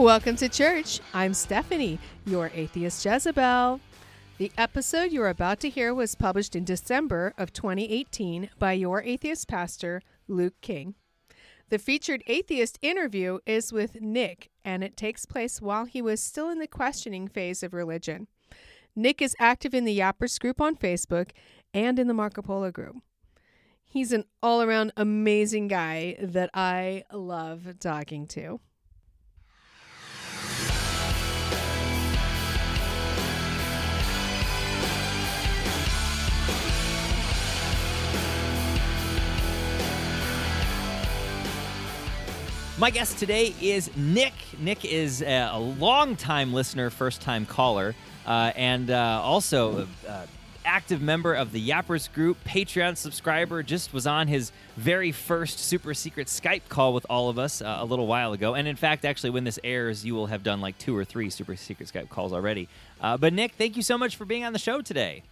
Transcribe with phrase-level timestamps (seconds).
[0.00, 0.98] Welcome to church.
[1.12, 3.80] I'm Stephanie, your atheist Jezebel.
[4.38, 9.46] The episode you're about to hear was published in December of 2018 by your atheist
[9.46, 10.94] pastor, Luke King.
[11.68, 16.48] The featured atheist interview is with Nik, and it takes place while he was still
[16.48, 18.26] in the questioning phase of religion.
[18.96, 21.32] Nik is active in the Yappers group on Facebook
[21.74, 22.96] and in the Marco Polo group.
[23.84, 28.60] He's an all around amazing guy that I love talking to.
[42.80, 44.32] My guest today is Nik.
[44.58, 50.24] Nik is a, a long-time listener, first-time caller, uh, and uh, also uh,
[50.64, 53.62] active member of the Yappers group, Patreon subscriber.
[53.62, 57.76] Just was on his very first super secret Skype call with all of us uh,
[57.80, 58.54] a little while ago.
[58.54, 61.28] And in fact, actually, when this airs, you will have done like two or three
[61.28, 62.66] super secret Skype calls already.
[62.98, 65.22] Uh, but Nik, thank you so much for being on the show today.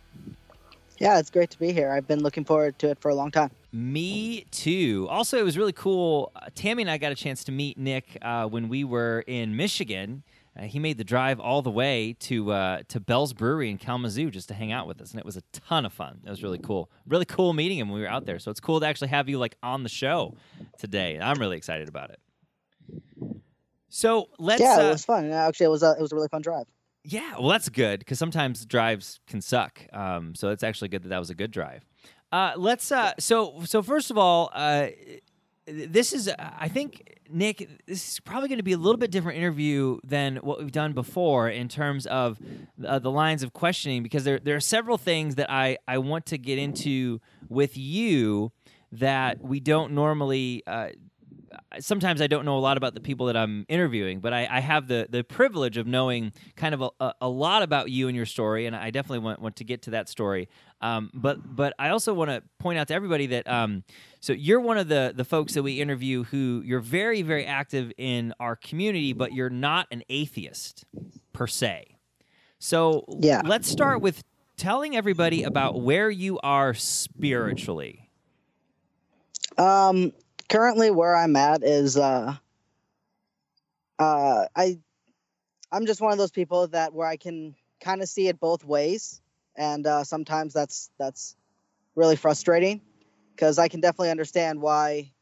[0.98, 1.90] Yeah, it's great to be here.
[1.90, 3.50] I've been looking forward to it for a long time.
[3.72, 5.06] Me too.
[5.08, 6.32] Also, it was really cool.
[6.34, 9.56] Uh, Tammy and I got a chance to meet Nik uh, when we were in
[9.56, 10.24] Michigan.
[10.58, 14.30] Uh, he made the drive all the way to uh, to Bell's Brewery in Kalamazoo
[14.30, 16.20] just to hang out with us, and it was a ton of fun.
[16.26, 16.90] It was really cool.
[17.06, 18.40] Really cool meeting him when we were out there.
[18.40, 20.34] So it's cool to actually have you like on the show
[20.78, 21.20] today.
[21.20, 22.20] I'm really excited about it.
[23.88, 24.60] So let's.
[24.60, 25.30] Yeah, it uh, was fun.
[25.30, 26.66] Actually, it was a, it was a really fun drive.
[27.10, 29.80] Yeah, well, that's good because sometimes drives can suck.
[29.94, 31.86] Um, so it's actually good that that was a good drive.
[32.30, 32.92] Uh, let's.
[32.92, 34.88] Uh, so so first of all, uh,
[35.66, 37.66] this is I think Nik.
[37.86, 40.92] This is probably going to be a little bit different interview than what we've done
[40.92, 42.38] before in terms of
[42.86, 46.26] uh, the lines of questioning because there there are several things that I I want
[46.26, 48.52] to get into with you
[48.92, 50.62] that we don't normally.
[51.80, 54.60] Sometimes I don't know a lot about the people that I'm interviewing, but I, I
[54.60, 58.16] have the the privilege of knowing kind of a, a, a lot about you and
[58.16, 60.48] your story, and I definitely want, want to get to that story.
[60.80, 63.84] Um, but but I also want to point out to everybody that um,
[64.20, 67.92] so you're one of the the folks that we interview who you're very very active
[67.98, 70.86] in our community, but you're not an atheist
[71.34, 71.96] per se.
[72.58, 73.42] So Yeah.
[73.44, 74.24] let's start with
[74.56, 78.10] telling everybody about where you are spiritually.
[79.56, 80.12] Um,
[80.48, 82.36] currently, where I'm at is uh,
[83.98, 84.78] uh, I,
[85.70, 88.64] I'm just one of those people that where I can kind of see it both
[88.64, 89.20] ways,
[89.56, 91.36] and uh, sometimes that's that's
[91.94, 92.80] really frustrating
[93.34, 95.12] because I can definitely understand why,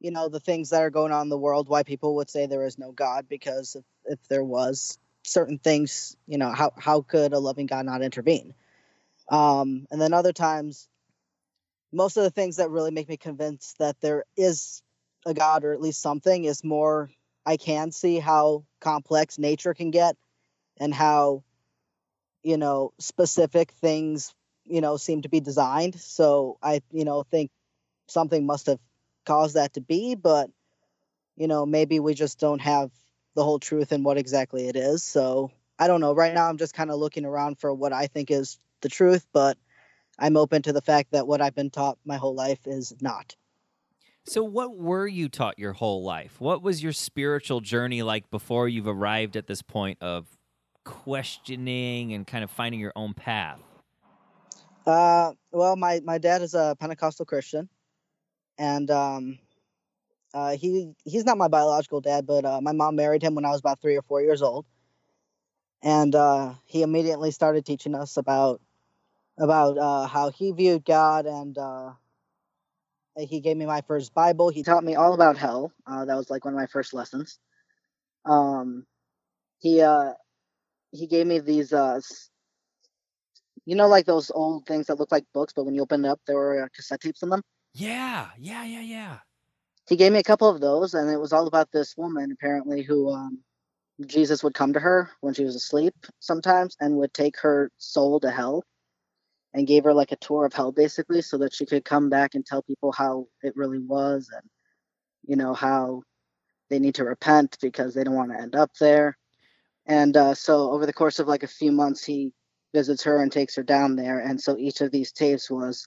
[0.00, 2.46] you know, the things that are going on in the world, why people would say
[2.46, 7.02] there is no God because if, if there was certain things, you know, how how
[7.02, 8.54] could a loving God not intervene?
[9.28, 10.88] Um, and then other times
[11.92, 14.82] most of the things that really make me convinced that there is
[15.26, 17.10] a god or at least something is more
[17.44, 20.16] i can see how complex nature can get
[20.78, 21.42] and how
[22.42, 24.34] you know specific things
[24.64, 25.98] you know seem to be designed.
[26.00, 27.50] So i you know think
[28.08, 28.78] something must have
[29.26, 30.50] caused that to be but
[31.36, 32.90] you know maybe we just don't have
[33.36, 35.02] the whole truth in what exactly it is.
[35.02, 36.14] So i don't know.
[36.14, 39.26] Right now i'm just kind of looking around for what i think is the truth
[39.32, 39.58] but
[40.20, 43.34] I'm open to the fact that what I've been taught my whole life is not.
[44.26, 46.40] So, what were you taught your whole life?
[46.40, 50.26] What was your spiritual journey like before you've arrived at this point of
[50.84, 53.60] questioning and kind of finding your own path?
[54.86, 57.68] Uh, well, my, my dad is a Pentecostal Christian,
[58.58, 59.38] and um,
[60.34, 63.50] uh, he he's not my biological dad, but uh, my mom married him when I
[63.50, 64.66] was about three or four years old,
[65.82, 68.60] and uh, he immediately started teaching us about
[69.40, 71.92] about uh, how he viewed God, and uh,
[73.18, 74.50] he gave me my first Bible.
[74.50, 75.72] He taught me all about hell.
[75.86, 77.38] Uh, that was like one of my first lessons.
[78.24, 78.86] Um,
[79.58, 80.12] he uh,
[80.92, 82.00] he gave me these uh,
[83.64, 86.08] you know, like those old things that look like books, but when you open it
[86.08, 87.42] up, there were uh, cassette tapes in them.
[87.74, 89.18] Yeah, yeah, yeah, yeah.
[89.88, 92.82] He gave me a couple of those, and it was all about this woman apparently
[92.82, 93.38] who um,
[94.06, 98.20] Jesus would come to her when she was asleep sometimes and would take her soul
[98.20, 98.64] to hell
[99.54, 102.34] and gave her like a tour of hell basically so that she could come back
[102.34, 104.48] and tell people how it really was and
[105.26, 106.02] you know how
[106.70, 109.16] they need to repent because they don't want to end up there.
[109.86, 112.32] And uh, so over the course of like a few months he
[112.74, 115.86] visits her and takes her down there and so each of these tapes was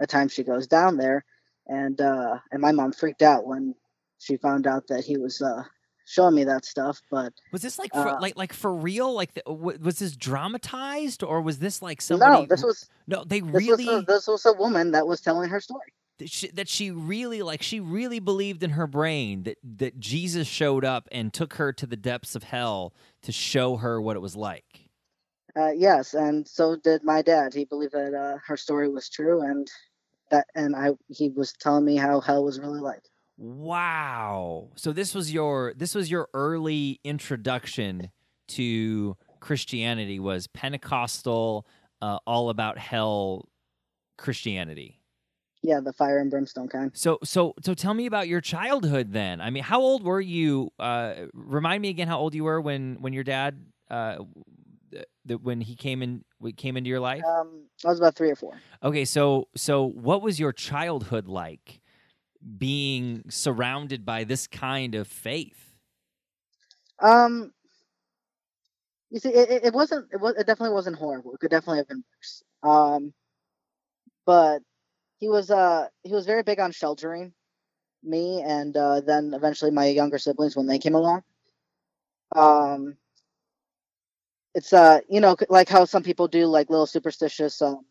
[0.00, 1.24] a time she goes down there.
[1.66, 3.74] And uh and my mom freaked out when
[4.18, 5.62] she found out that he was uh
[6.10, 9.12] showing me that stuff but Was this like for, Uh, like like for real?
[9.14, 12.42] Like the, w- was this dramatized or was this like somebody?
[12.42, 13.24] no this was no.
[13.24, 16.30] They this really was a, this was a woman that was telling her story that
[16.30, 20.84] she, that she really like she really believed in her brain that that Jesus showed
[20.84, 22.92] up and took her to the depths of hell
[23.22, 24.90] to show her what it was like.
[25.56, 27.52] Uh, yes, and so did my dad.
[27.52, 29.68] He believed that uh, her story was true, and
[30.30, 33.02] that, and I, he was telling me how hell was really like.
[33.42, 34.68] Wow!
[34.76, 38.10] So this was your this was your early introduction
[38.48, 41.66] to Christianity was Pentecostal,
[42.02, 43.48] uh, all about hell
[44.18, 45.00] Christianity.
[45.62, 46.90] Yeah, the fire and brimstone kind.
[46.92, 49.40] So so so tell me about your childhood then.
[49.40, 50.70] I mean, how old were you?
[50.78, 53.58] Uh, remind me again how old you were when when your dad
[53.90, 54.18] uh,
[55.24, 56.24] the, when he came in
[56.58, 57.22] came into your life?
[57.24, 58.52] Um, I was about three or four.
[58.82, 61.79] Okay, so so what was your childhood like,
[62.58, 65.74] being surrounded by this kind of faith?
[66.98, 67.52] Um,
[69.10, 70.08] you see, it, it wasn't.
[70.12, 70.34] It was.
[70.36, 71.34] It definitely wasn't horrible.
[71.34, 72.42] It could definitely have been worse.
[72.62, 73.12] Um,
[74.26, 74.62] but
[75.18, 75.50] he was.
[75.50, 77.32] Uh, he was very big on sheltering
[78.02, 81.22] me, and uh, then eventually my younger siblings when they came along.
[82.36, 82.96] Um,
[84.54, 87.84] it's uh you know like how some people do like little superstitious um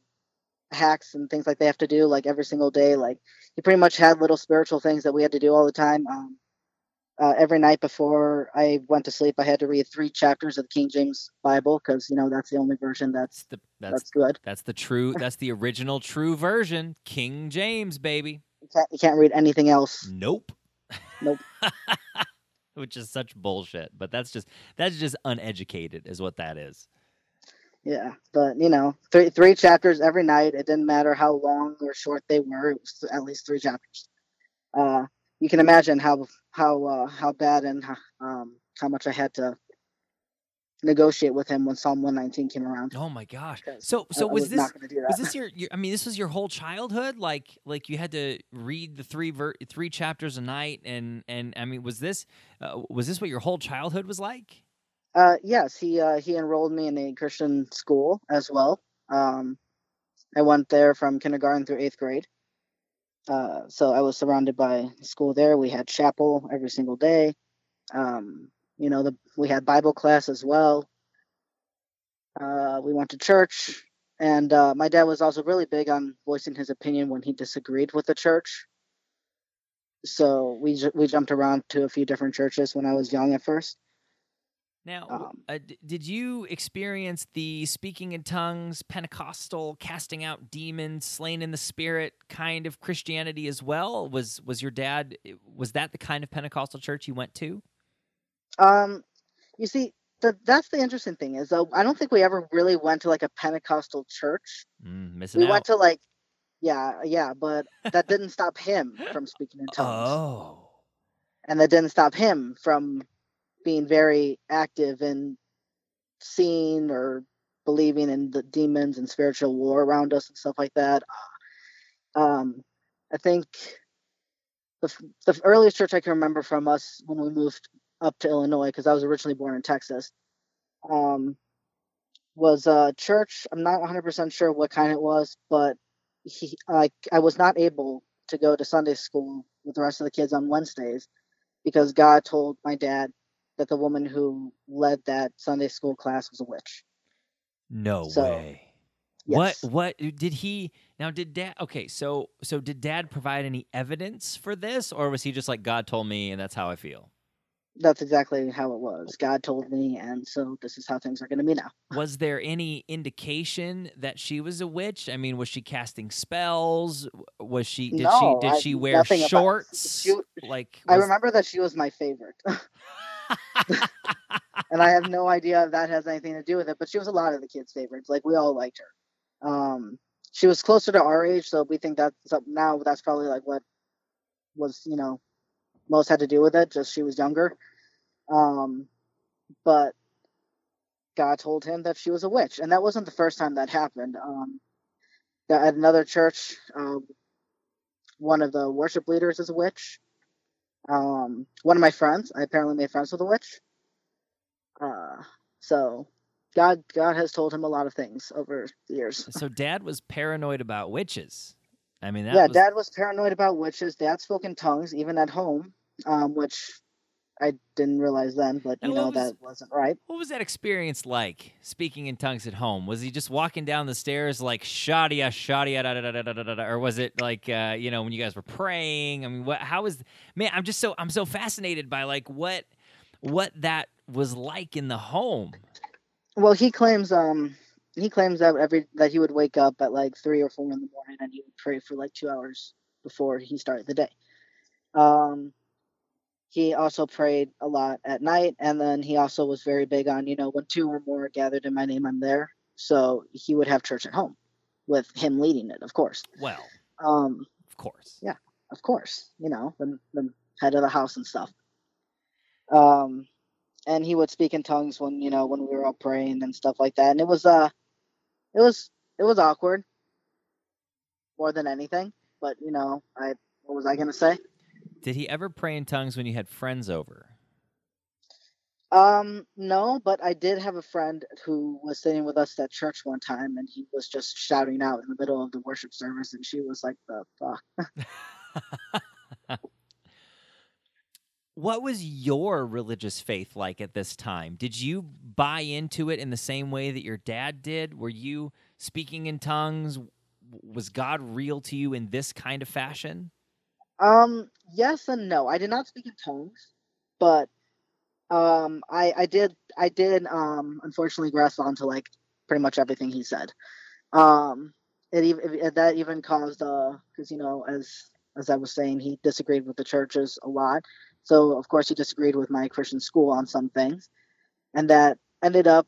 [0.71, 3.17] hacks and things like they have to do like every single day like
[3.55, 6.05] he pretty much had little spiritual things that we had to do all the time
[6.07, 6.37] um
[7.19, 10.63] uh, every night before I went to sleep, I had to read three chapters of
[10.63, 14.09] the King James Bible because you know that's the only version that's the that's, that's
[14.11, 14.39] good.
[14.43, 15.13] That's the true.
[15.13, 18.41] That's the original true version, King James, baby.
[18.61, 20.07] You can't, you can't read anything else.
[20.09, 20.51] Nope.
[21.21, 21.39] Nope.
[22.75, 23.91] which is such bullshit.
[23.97, 26.87] But that's just that's just uneducated, is what that is.
[27.83, 30.53] Yeah, but you know, three three chapters every night.
[30.53, 32.71] It didn't matter how long or short they were.
[32.71, 34.09] It was at least three chapters.
[34.77, 35.05] Uh,
[35.39, 37.83] you can imagine how how uh, how bad and
[38.19, 39.57] um, how much I had to
[40.83, 42.93] negotiate with him when Psalm 119 came around.
[42.95, 43.63] Oh my gosh!
[43.79, 44.73] So so was, was, this
[45.07, 47.17] was this your, your, I mean, this was your whole childhood.
[47.17, 51.53] Like like you had to read the three ver- three chapters a night, and and
[51.55, 52.25] I mean, was this
[52.61, 54.63] uh, was this what your whole childhood was like?
[55.15, 58.81] Uh, yes, he uh, he enrolled me in a Christian school as well.
[59.09, 59.57] Um,
[60.37, 62.27] I went there from kindergarten through eighth grade.
[63.27, 65.57] Uh, so I was surrounded by school there.
[65.57, 67.35] We had chapel every single day.
[67.93, 70.89] Um, you know, the we had Bible class as well.
[72.39, 73.83] Uh, we went to church,
[74.19, 77.93] and uh, my dad was also really big on voicing his opinion when he disagreed
[77.93, 78.65] with the church.
[80.05, 83.43] So we we jumped around to a few different churches when I was young at
[83.43, 83.77] first.
[84.89, 91.43] Now, um, uh, did you experience the speaking in tongues, Pentecostal, casting out demons, slain
[91.43, 94.09] in the spirit kind of Christianity as well?
[94.09, 95.15] Was was your dad
[95.55, 97.61] was that the kind of Pentecostal church you went to?
[98.57, 99.03] Um,
[99.59, 102.75] you see, the, that's the interesting thing is though I don't think we ever really
[102.75, 104.65] went to like a Pentecostal church.
[104.83, 105.49] Mm, we out.
[105.51, 105.99] went to like,
[106.61, 110.09] yeah, yeah, but that didn't stop him from speaking in tongues.
[110.09, 110.69] Oh,
[111.47, 113.03] and that didn't stop him from
[113.65, 115.37] being very active in
[116.21, 117.23] seeing or
[117.65, 121.03] believing in the demons and spiritual war around us and stuff like that.
[122.15, 122.63] Um,
[123.13, 123.45] I think
[124.81, 124.93] the
[125.25, 127.67] the earliest church I can remember from us when we moved
[128.01, 130.11] up to Illinois because I was originally born in Texas.
[130.89, 131.37] Um,
[132.35, 133.47] was a church.
[133.51, 135.75] I'm not 100% sure what kind it was, but
[136.23, 140.05] he like I was not able to go to Sunday school with the rest of
[140.05, 141.07] the kids on Wednesdays
[141.65, 143.11] because God told my dad
[143.59, 146.83] that the woman who led that Sunday school class was a witch.
[147.69, 148.61] No so, way.
[149.25, 149.61] Yes.
[149.61, 154.35] What what did he now did dad okay, so so did dad provide any evidence
[154.35, 157.11] for this or was he just like God told me and that's how I feel?
[157.79, 159.15] that's exactly how it was.
[159.17, 161.69] God told me, and so this is how things are going to be now.
[161.95, 165.09] Was there any indication that she was a witch?
[165.09, 167.07] I mean, was she casting spells?
[167.39, 167.89] Was she?
[167.89, 168.47] Did no, she?
[168.47, 170.03] Did I, she wear shorts?
[170.09, 170.13] She,
[170.43, 170.93] like was...
[170.93, 172.35] I remember that she was my favorite,
[174.71, 176.77] and I have no idea if that has anything to do with it.
[176.79, 178.09] But she was a lot of the kids' favorites.
[178.09, 179.49] Like we all liked her.
[179.49, 179.97] Um,
[180.31, 182.15] she was closer to our age, so we think that's
[182.47, 183.63] now that's probably like what
[184.55, 185.19] was you know
[185.89, 186.71] most had to do with it.
[186.71, 187.55] Just she was younger.
[188.31, 188.87] Um,
[189.65, 189.93] but
[191.17, 193.69] God told him that she was a witch, and that wasn't the first time that
[193.69, 194.15] happened.
[194.15, 194.59] Um,
[195.49, 197.07] at another church, um,
[198.19, 199.99] one of the worship leaders is a witch.
[200.89, 203.59] Um, one of my friends, I apparently made friends with a witch.
[204.81, 205.23] Uh,
[205.59, 206.07] so
[206.55, 209.27] God, God has told him a lot of things over the years.
[209.31, 211.55] So Dad was paranoid about witches.
[212.01, 212.51] I mean, yeah, was...
[212.51, 213.95] Dad was paranoid about witches.
[213.95, 215.73] Dad spoke in tongues even at home,
[216.05, 216.71] um, which
[217.41, 219.97] I didn't realize then, but you know was- that wasn't right.
[220.07, 222.85] What was that experience like speaking in tongues at home?
[222.85, 226.43] Was he just walking down the stairs like shadia shadia da da da da da
[226.43, 229.25] da da, or was it like uh, you know when you guys were praying?
[229.25, 229.59] I mean, what?
[229.59, 230.03] How was?
[230.35, 232.65] Man, I'm just so I'm so fascinated by like what
[233.21, 235.53] what that was like in the home.
[236.35, 237.55] Well, he claims um
[237.95, 240.79] he claims that every that he would wake up at like three or four in
[240.79, 244.09] the morning and he would pray for like two hours before he started the day.
[244.93, 245.53] Um,
[246.49, 250.27] he also prayed a lot at night, and then he also was very big on
[250.27, 252.51] you know when two or more are gathered in my name, I'm there.
[252.75, 254.35] So he would have church at home,
[254.87, 256.23] with him leading it, of course.
[256.41, 256.65] Well,
[256.99, 258.19] Um, of course.
[258.21, 258.35] Yeah.
[258.71, 260.29] of course, you know the the
[260.59, 261.51] head of the house and stuff.
[262.71, 263.27] Um,
[263.87, 266.55] and he would speak in tongues when you know when we were all praying and
[266.55, 267.69] stuff like that, and it was uh,
[268.53, 269.83] it was it was awkward
[271.37, 272.11] more than anything.
[272.41, 274.37] But you know, I what was I gonna say?
[275.01, 277.27] Did he ever pray in tongues when you had friends over?
[278.91, 283.01] Um, no, but I did have a friend who was sitting with us at church
[283.03, 286.33] one time, and he was just shouting out in the middle of the worship service,
[286.33, 287.63] and she was like, "The fuck."
[291.59, 294.55] What was your religious faith like at this time?
[294.55, 297.99] Did you buy into it in the same way that your dad did?
[297.99, 299.99] Were you speaking in tongues?
[300.63, 303.31] Was God real to you in this kind of fashion?
[303.99, 305.47] Um, yes and no.
[305.47, 306.67] I did not speak in tongues,
[307.19, 307.49] but
[308.31, 312.07] um, I I did I did um unfortunately grasp onto like
[312.47, 313.51] pretty much everything he said.
[314.13, 314.73] Um,
[315.11, 319.19] it even that even caused uh because you know as as I was saying he
[319.23, 320.83] disagreed with the churches a lot.
[321.23, 324.09] So of course he disagreed with my Christian school on some things,
[324.75, 325.87] and that ended up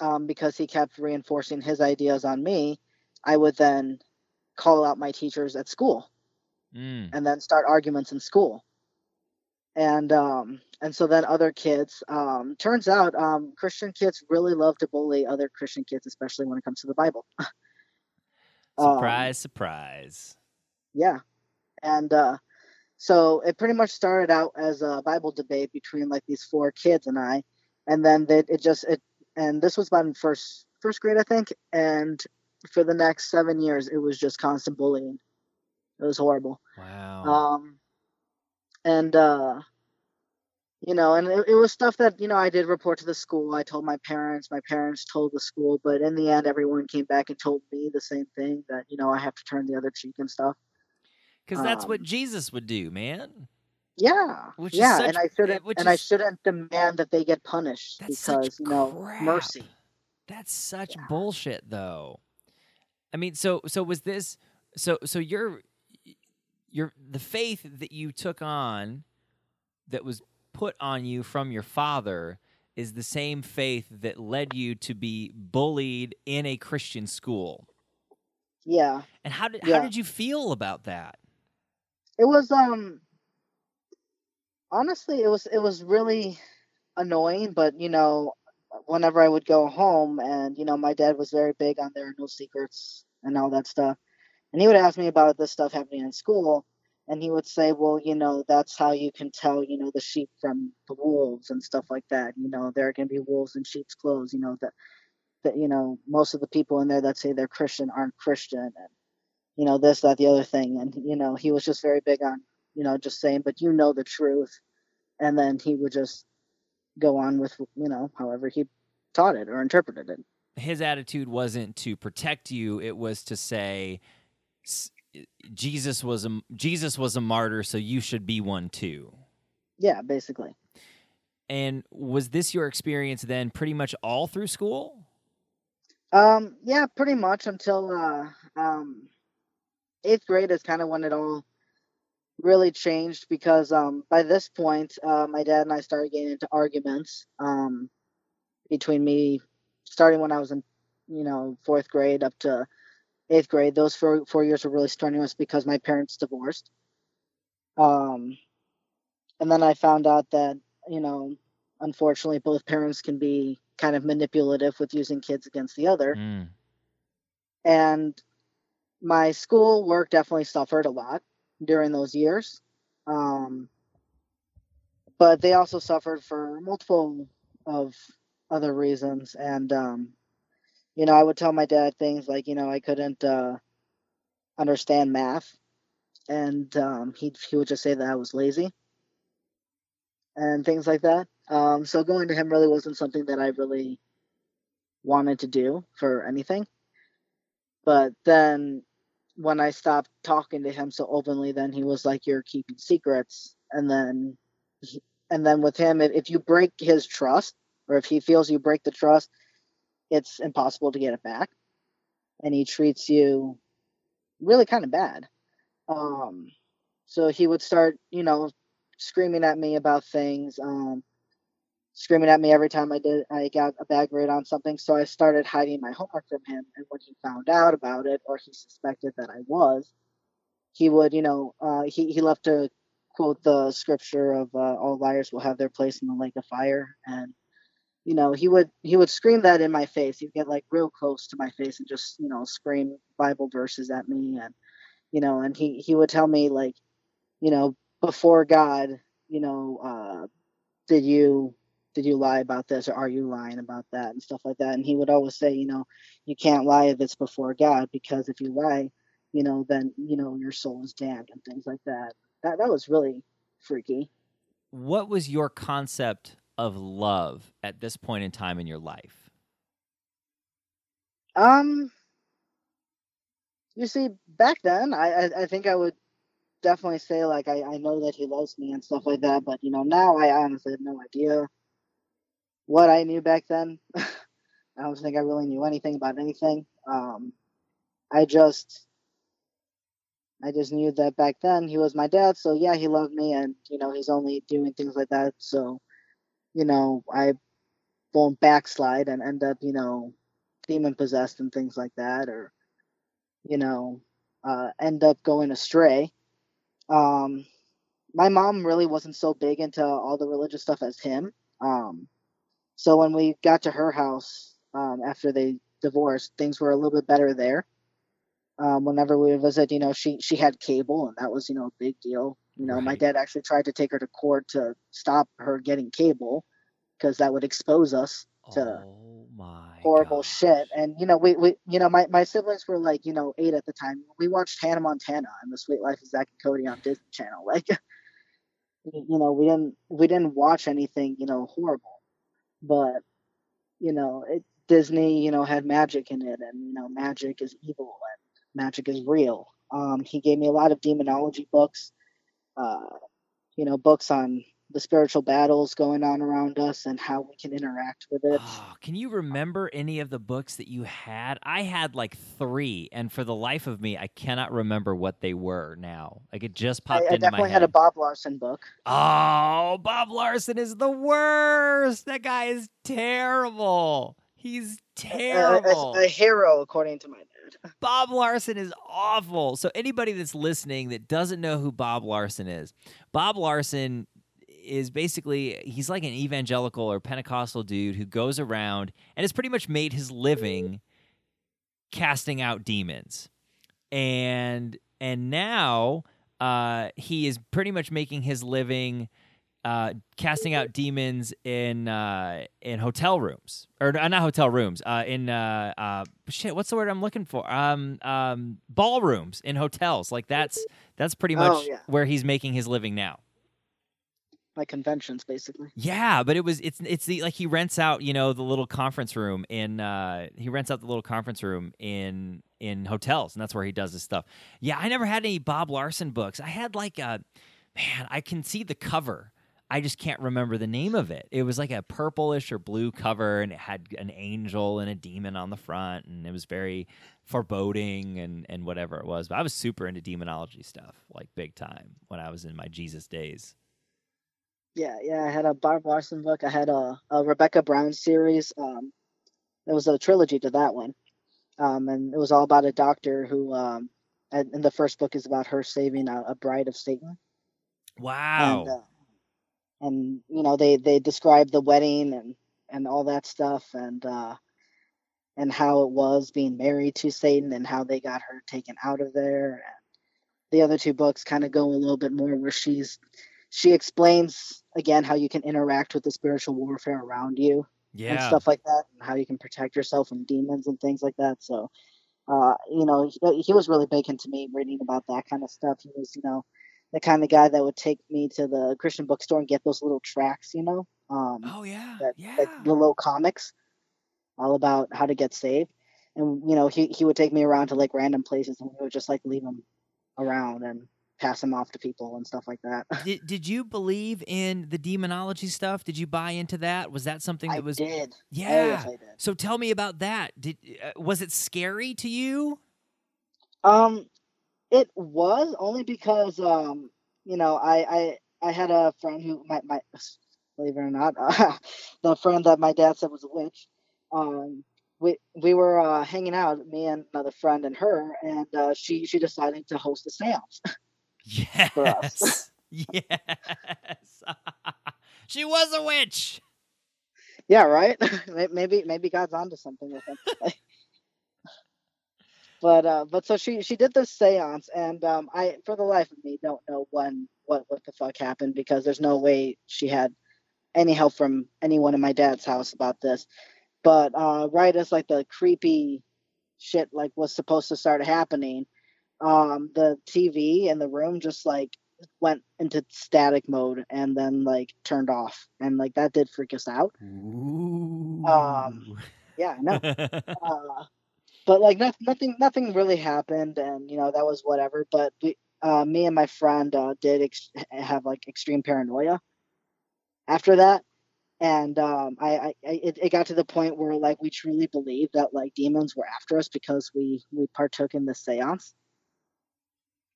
[0.00, 2.78] um, because he kept reinforcing his ideas on me.
[3.24, 3.98] I would then
[4.56, 6.09] call out my teachers at school
[6.74, 7.10] Mm.
[7.12, 8.64] and then start arguments in school.
[9.74, 12.02] And um, and so then other kids.
[12.08, 16.58] Um, turns out um, Christian kids really love to bully other Christian kids, especially when
[16.58, 17.24] it comes to the Bible.
[18.78, 20.36] Um, Surprise, surprise.
[20.94, 21.18] yeah,
[21.82, 22.38] and uh,
[22.96, 27.06] so it pretty much started out as a Bible debate between like these four kids
[27.06, 27.42] and I,
[27.86, 29.02] and then they, it just it
[29.36, 32.18] and this was about in first first grade I think, and
[32.72, 35.18] for the next seven years it was just constant bullying.
[36.00, 36.60] It was horrible.
[36.78, 37.24] Wow.
[37.24, 37.78] um
[38.84, 39.60] and uh
[40.86, 43.12] you know and it, it was stuff that you know i did report to the
[43.14, 46.86] school i told my parents my parents told the school but in the end everyone
[46.88, 49.66] came back and told me the same thing that you know i have to turn
[49.66, 50.56] the other cheek and stuff
[51.46, 53.48] Because that's what um, Jesus would do, man.
[53.98, 57.44] yeah Which is yeah such- and i shouldn't and i shouldn't demand that they get
[57.44, 59.20] punished because you know crap.
[59.20, 59.68] mercy
[60.26, 61.02] That's such Yeah.
[61.08, 62.20] bullshit, though.
[63.12, 64.38] I mean, so so was this?
[64.76, 65.60] So so your
[66.70, 69.04] your the faith that you took on,
[69.88, 70.22] that was
[70.52, 72.38] put on you from your father,
[72.76, 77.68] is the same faith that led you to be bullied in a Christian school.
[78.64, 81.18] yeah And how did how did you feel about that?
[82.18, 83.00] it was um
[84.70, 86.38] honestly it was it was really
[86.96, 88.32] annoying but you know
[88.86, 92.06] whenever i would go home and you know my dad was very big on there
[92.08, 93.96] are no secrets and all that stuff
[94.52, 96.64] and he would ask me about this stuff happening in school
[97.08, 100.00] and he would say well you know that's how you can tell you know the
[100.00, 102.34] sheep from the wolves and stuff like that.
[102.36, 104.72] You know there can be wolves in sheep's clothes you know that
[105.44, 108.60] that you know most of the people in there that say they're christian aren't christian
[108.60, 108.88] and
[109.60, 110.80] you know this that the other thing.
[110.80, 112.40] And you know he was just very big on
[112.74, 114.58] you know just saying but you know the truth.
[115.20, 116.24] And then he would just
[116.98, 118.64] go on with you know however he
[119.12, 120.20] taught it or interpreted it.
[120.56, 124.00] His attitude wasn't to protect you; it was to say,
[125.52, 129.12] Jesus was a Jesus was a martyr, so you should be one too.
[129.78, 130.54] yeah basically
[131.48, 135.06] And was this your experience then pretty much all through school?
[136.12, 139.08] um yeah pretty much until uh um
[140.04, 141.44] eighth grade is kind of when it all
[142.42, 146.48] really changed because um by this point uh my dad and i started getting into
[146.50, 147.88] arguments um
[148.70, 149.40] between me
[149.84, 150.62] starting when i was in
[151.08, 152.66] you know fourth grade up to
[153.30, 156.70] eighth grade those four four years were really strenuous because my parents divorced.
[157.76, 158.36] Um
[159.40, 160.58] and then i found out that
[160.88, 161.34] you know
[161.80, 166.14] unfortunately both parents can be kind of manipulative with using kids against the other.
[166.14, 166.48] Mm.
[167.64, 168.22] and
[169.02, 171.22] my school work definitely suffered a lot
[171.64, 172.60] during those years.
[173.06, 173.68] Um,
[175.18, 177.26] but they also suffered for multiple
[177.66, 177.94] of
[178.50, 179.34] other reasons.
[179.34, 180.08] And um,
[180.96, 183.56] you know i would tell my dad things like you know i couldn't uh,
[184.58, 185.56] understand math
[186.28, 188.72] and um, he, he would just say that i was lazy
[190.36, 191.26] and things like that.
[191.48, 193.98] Um, so going to him really wasn't something that I really
[195.02, 196.66] wanted to do for anything.
[197.84, 198.82] But then
[199.36, 203.56] when I stopped talking to him so openly, then he was like, "You're keeping secrets,"
[203.72, 204.36] and then
[205.30, 207.54] and then with him, if, if you break his trust,
[207.88, 209.30] or if he feels you break the trust,
[210.10, 211.50] it's impossible to get it back,
[212.42, 213.58] and he treats you
[214.40, 215.28] really kind of bad.
[215.88, 216.48] Um,
[217.06, 218.50] so he would start, you know,
[218.98, 221.02] screaming at me about things, um,
[221.94, 224.78] screaming at me every time I did I got a bad grade on something.
[224.78, 228.20] So I started hiding my homework from him, and when he found out about it,
[228.26, 229.90] or he suspected that I was,
[230.72, 232.70] he would, you know, uh, he he loved to
[233.16, 236.44] quote the scripture of uh, all liars will have their place in the lake of
[236.46, 237.34] fire, and
[238.10, 240.18] you know he would he would scream that in my face.
[240.18, 243.88] He'd get like real close to my face and just you know scream Bible verses
[243.88, 244.52] at me, and
[245.12, 246.74] you know, and he he would tell me like,
[247.40, 248.98] you know, before God,
[249.28, 250.26] you know, uh,
[250.88, 251.54] did you
[251.94, 254.10] did you lie about this or are you lying about that?
[254.10, 254.74] and stuff like that.
[254.74, 255.84] And he would always say you know
[256.26, 258.90] you can't lie if it's before god because if you lie
[259.32, 262.14] you know then you know your soul is damned and things like that.
[262.42, 263.22] That that was really
[263.60, 264.10] freaky.
[264.72, 269.30] What was your concept of love at this point in time in your life?
[271.36, 271.90] um
[273.76, 275.94] you see back then i i, I think i would
[276.62, 279.58] definitely say like I, I know that he loves me and stuff like that but
[279.62, 281.48] you know now i honestly have no idea
[282.66, 284.04] what i knew back then i
[284.82, 287.32] don't think i really knew anything about anything um
[288.12, 288.86] i just
[290.44, 293.32] i just knew that back then he was my dad so yeah he loved me
[293.32, 295.80] and you know he's only doing things like that so
[296.54, 297.32] you know i
[298.14, 300.12] won't backslide and end up you know
[300.68, 302.52] demon possessed and things like that or
[303.44, 304.00] you know
[304.44, 306.10] uh, end up going astray
[306.88, 307.44] um,
[308.14, 311.32] my mom really wasn't so big into all the religious stuff as him.
[311.60, 312.08] Um,
[312.76, 316.92] so when we got to her house um, after they divorced, things were a little
[316.92, 317.66] bit better there.
[318.58, 321.54] Um, whenever we would visit, you know, she she had cable, and that was you
[321.54, 322.36] know a big deal.
[322.60, 325.90] You know, my dad actually tried to take her to court to stop her getting
[325.90, 326.44] cable
[326.98, 330.26] because that would expose us to oh my horrible God.
[330.26, 330.68] shit.
[330.76, 333.54] And you know, we, we you know, my, my siblings were like, you know, eight
[333.54, 334.04] at the time.
[334.18, 337.44] We watched Hannah Montana and The Suite Life of Zack and Cody on Disney Channel.
[337.46, 337.66] Like,
[338.84, 342.00] you know, we didn't we didn't watch anything, you know, horrible.
[342.62, 343.02] But
[343.78, 347.54] you know, it, Disney, you know, had magic in it, and you know, magic is
[347.62, 349.48] evil and magic is real.
[349.70, 351.92] Um, he gave me a lot of demonology books,
[352.60, 352.96] uh,
[353.56, 357.52] you know, books on the spiritual battles going on around us and how we can
[357.52, 358.40] interact with it.
[358.40, 361.38] Oh, can you remember any of the books that you had?
[361.42, 365.34] I had like three, and for the life of me, I cannot remember what they
[365.34, 366.22] were now.
[366.32, 367.24] Like it just popped I into my head.
[367.24, 368.64] I definitely had a Bob Larson book.
[368.86, 372.06] Oh, Bob Larson is the worst.
[372.06, 374.16] That guy is terrible.
[374.36, 375.94] He's Uh, terrible.
[375.96, 377.18] a, a hero, according to my.
[377.80, 379.56] Bob Larson is awful.
[379.56, 382.72] So anybody that's listening that doesn't know who Bob Larson is,
[383.12, 384.06] Bob Larson
[384.48, 389.48] is basically he's like an evangelical or Pentecostal dude who goes around and has pretty
[389.48, 390.80] much made his living
[391.90, 393.28] casting out demons.
[393.90, 396.04] And and now
[396.40, 399.08] uh, he is pretty much making his living
[399.64, 405.04] uh, casting out demons in uh, in hotel rooms or uh, not hotel rooms uh,
[405.06, 406.54] in uh, uh, shit.
[406.56, 407.50] What's the word I'm looking for?
[407.52, 410.10] Um, um, ballrooms in hotels.
[410.10, 410.64] Like that's
[410.96, 411.78] that's pretty much Oh, yeah.
[411.86, 413.18] where he's making his living now.
[414.56, 415.68] Like conventions, basically.
[415.76, 418.66] Yeah, but it was it's it's the like he rents out you know the little
[418.66, 423.40] conference room in uh he rents out the little conference room in in hotels and
[423.40, 424.24] that's where he does his stuff.
[424.60, 426.40] Yeah, I never had any Bob Larson books.
[426.40, 427.20] I had like a
[427.76, 429.32] man, I can see the cover.
[429.70, 431.28] I just can't remember the name of it.
[431.30, 434.94] It was like a purplish or blue cover and it had an angel and a
[434.94, 436.88] demon on the front and it was very
[437.24, 439.28] foreboding and and whatever it was.
[439.28, 442.66] But I was super into demonology stuff like big time when I was in my
[442.66, 443.54] Jesus days.
[444.74, 445.22] Yeah, yeah.
[445.22, 446.42] I had a Bob Larson book.
[446.44, 448.52] I had a, a Rebecca Brown series.
[448.56, 448.92] Um,
[449.66, 450.94] there was a trilogy to that one,
[451.58, 453.54] um, and it was all about a doctor who.
[453.54, 453.90] Um,
[454.32, 457.18] and, and the first book is about her saving a, a bride of Satan.
[457.98, 458.60] Wow.
[458.60, 458.80] And, uh,
[459.80, 462.34] and you know they they describe the wedding and
[462.70, 464.34] and all that stuff and uh,
[465.36, 469.00] and how it was being married to Satan and how they got her taken out
[469.00, 469.52] of there.
[469.52, 469.62] And
[470.52, 472.98] the other two books kind of go a little bit more where she's
[473.50, 478.28] she explains again how you can interact with the spiritual warfare around you and yeah.
[478.28, 481.42] stuff like that, and how you can protect yourself from demons and things like that.
[481.42, 481.70] So,
[482.28, 485.50] uh, you know, he, he was really big into me reading about that kind of
[485.50, 485.78] stuff.
[485.82, 486.44] He was, you know,
[486.92, 489.82] the kind of guy that would take me to the Christian bookstore and get those
[489.82, 492.36] little tracts, you know, um, Oh yeah, that, yeah.
[492.64, 493.52] the little comics,
[494.38, 495.70] all about how to get saved.
[496.16, 498.84] And you know, he he would take me around to like random places, and we
[498.84, 499.62] would just like leave them
[500.18, 500.88] around and
[501.20, 502.86] pass them off to people and stuff like that.
[503.04, 505.84] did, did you believe in the demonology stuff?
[505.84, 506.90] Did you buy into that?
[506.90, 508.14] Was that something I that was did.
[508.30, 508.82] Yeah.
[508.84, 509.00] I did.
[509.18, 510.32] So tell me about that.
[510.40, 512.58] Did uh, was it scary to you?
[513.62, 514.06] Um,
[514.70, 516.90] it was only because um,
[517.24, 519.80] you know, I I I had a friend who my my
[520.56, 521.56] believe it or not, uh,
[522.02, 523.68] the friend that my dad said was a witch.
[524.12, 524.64] Um,
[525.00, 529.06] we we were uh, hanging out, me and another friend and her, and uh, she
[529.06, 530.60] she decided to host a séance.
[531.24, 532.50] Yes.
[532.70, 534.22] yes.
[535.26, 536.40] she was a witch.
[537.48, 537.96] yeah, right.
[538.52, 540.16] Maybe maybe God's onto something with him.
[542.60, 546.10] But uh, but so she she did this séance, and um, I for the life
[546.12, 549.88] of me don't know when what what the fuck happened because there's no way she
[549.88, 550.14] had
[550.74, 553.26] any help from anyone in my dad's house about this.
[553.82, 556.02] But uh, right as like the creepy
[556.58, 558.66] shit like was supposed to start happening,
[559.20, 561.70] um, the TV in the room just like
[562.20, 566.68] went into static mode and then like turned off, and like that did freak us
[566.68, 566.94] out.
[567.02, 568.22] Ooh.
[569.38, 569.80] Yeah, no.
[570.28, 570.84] uh,
[571.46, 575.36] but like not, nothing nothing really happened and you know that was whatever but we
[575.62, 579.20] uh, me and my friend uh, did ex- have like extreme paranoia
[580.28, 580.82] after that.
[581.40, 585.12] And um, I, I it, it got to the point where like we truly believed
[585.14, 588.74] that like demons were after us because we we partook in the seance.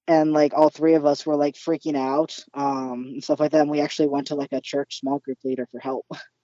[0.07, 3.63] And like all three of us were like freaking out um and stuff like that.
[3.63, 6.07] And we actually went to like a church small group leader for help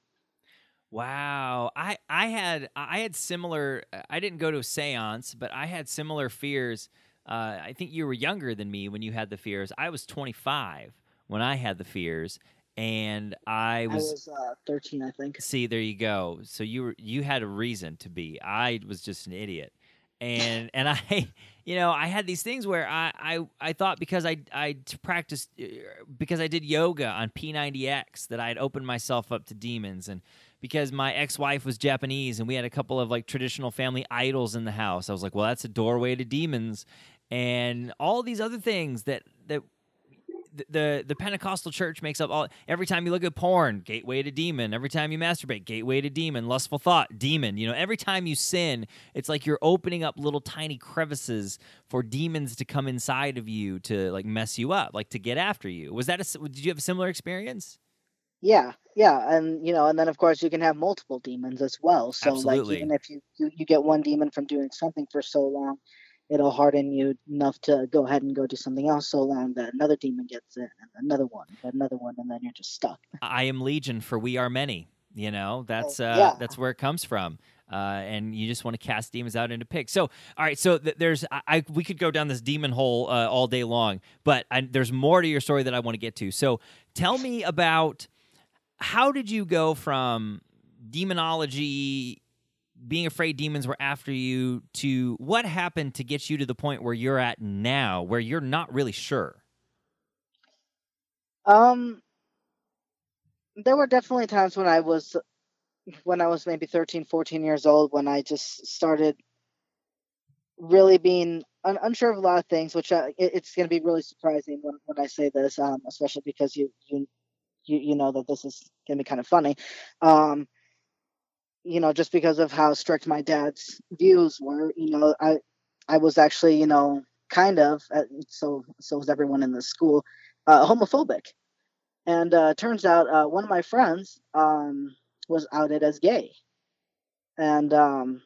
[0.91, 1.71] Wow.
[1.77, 5.89] I I had I had similar I didn't go to a séance, but I had
[5.89, 6.89] similar fears.
[7.29, 9.71] Uh, I think you were younger than me when you had the fears.
[9.79, 10.95] I was 25
[11.29, 12.41] when I had the fears
[12.77, 16.41] and I i was, was uh, 13 i think see there you go.
[16.43, 18.41] So you were you had a reason to be.
[18.43, 19.73] I was just an idiot.
[20.21, 21.29] And and I
[21.65, 25.51] you know, I had these things where I I, I thought because I I practiced
[25.61, 25.67] uh,
[26.19, 30.23] because I did yoga on P90X that I had opened myself up to demons and
[30.61, 34.55] because my ex-wife was Japanese and we had a couple of like traditional family idols
[34.55, 35.09] in the house.
[35.09, 36.87] I was like, well, that's a doorway to demons
[37.31, 39.63] and all these other things that that
[40.69, 44.31] the- the Pentecostal church makes up all every time you look at porn, gateway to
[44.31, 44.75] demon.
[44.75, 46.49] Every time you masturbate, gateway to demon.
[46.49, 47.57] Lustful thought, demon.
[47.57, 52.03] You know, every time you sin, it's like you're opening up little tiny crevices for
[52.03, 55.69] demons to come inside of you to like mess you up, like to get after
[55.69, 55.95] you.
[55.95, 57.79] Was that a did you have a similar experience?
[58.43, 61.79] Yeah, yeah, and you know, and then of course you can have multiple demons as
[61.83, 62.13] well.
[62.13, 62.77] So Absolutely.
[62.77, 65.77] like even if you, you you get one demon from doing something for so long,
[66.29, 69.75] it'll harden you enough to go ahead and go do something else so long that
[69.75, 72.99] another demon gets in and another one, and another one, and then you're just stuck.
[73.21, 74.89] I am legion for we are many.
[75.15, 76.35] You know, that's uh, yeah.
[76.39, 77.39] that's where it comes from.
[77.71, 79.93] Uh, and you just want to cast demons out into pigs.
[79.93, 80.59] So, all right.
[80.59, 83.63] So th- there's, I, I we could go down this demon hole uh, all day
[83.63, 86.33] long, but I, there's more to your story that I want to get to.
[86.33, 86.59] So,
[86.95, 88.09] tell me about
[88.81, 90.41] how did you go from
[90.89, 92.23] demonology,
[92.87, 96.83] being afraid demons were after you, to what happened to get you to the point
[96.83, 99.43] where you're at now, where you're not really sure.
[101.45, 102.01] Um,
[103.57, 105.17] there were definitely times when I was,
[106.05, 109.17] when I was maybe 13, 14 years old, when I just started
[110.59, 113.71] really being un- unsure of a lot of things, which uh, it, it's going to
[113.71, 117.07] be really surprising when, when I say this, um, especially because you, you,
[117.71, 119.57] you, you know that this is to be kind of funny.
[120.03, 120.47] Um,
[121.65, 125.37] you know, just because of how strict my dad's views were, you know, I,
[125.89, 130.05] I was actually, you know, kind of, uh, so, so was everyone in the school,
[130.47, 131.27] uh, homophobic.
[132.07, 134.97] And uh, turns out uh, one of my friends um,
[135.29, 136.33] was outed as gay.
[137.37, 138.23] And um,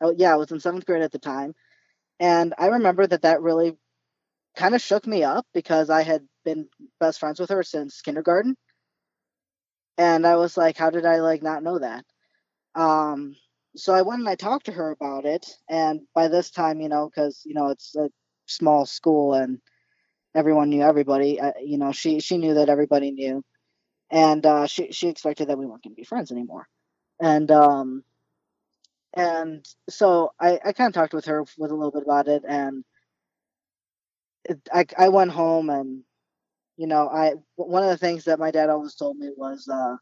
[0.00, 1.54] oh, yeah, I was in seventh grade at the time.
[2.20, 3.76] And I remember that that really
[4.56, 6.68] kind of shook me up because I had been
[7.00, 8.56] best friends with her since kindergarten.
[9.98, 12.04] And I was like, how did I like not know that?
[12.74, 13.36] Um,
[13.76, 15.46] so I went and I talked to her about it.
[15.68, 18.10] And by this time, you know, because, you know, it's a
[18.46, 19.60] small school and
[20.34, 21.40] everyone knew everybody.
[21.40, 23.42] Uh, you know, she she knew that everybody knew,
[24.10, 26.68] and uh, she she expected that we weren't going to be friends anymore.
[27.20, 28.04] And um,
[29.14, 32.44] and so I I kind of talked with her with a little bit about it,
[32.46, 32.84] and
[34.44, 36.02] it, I I went home and
[36.76, 39.96] you know I one of the things that my dad always told me was uh,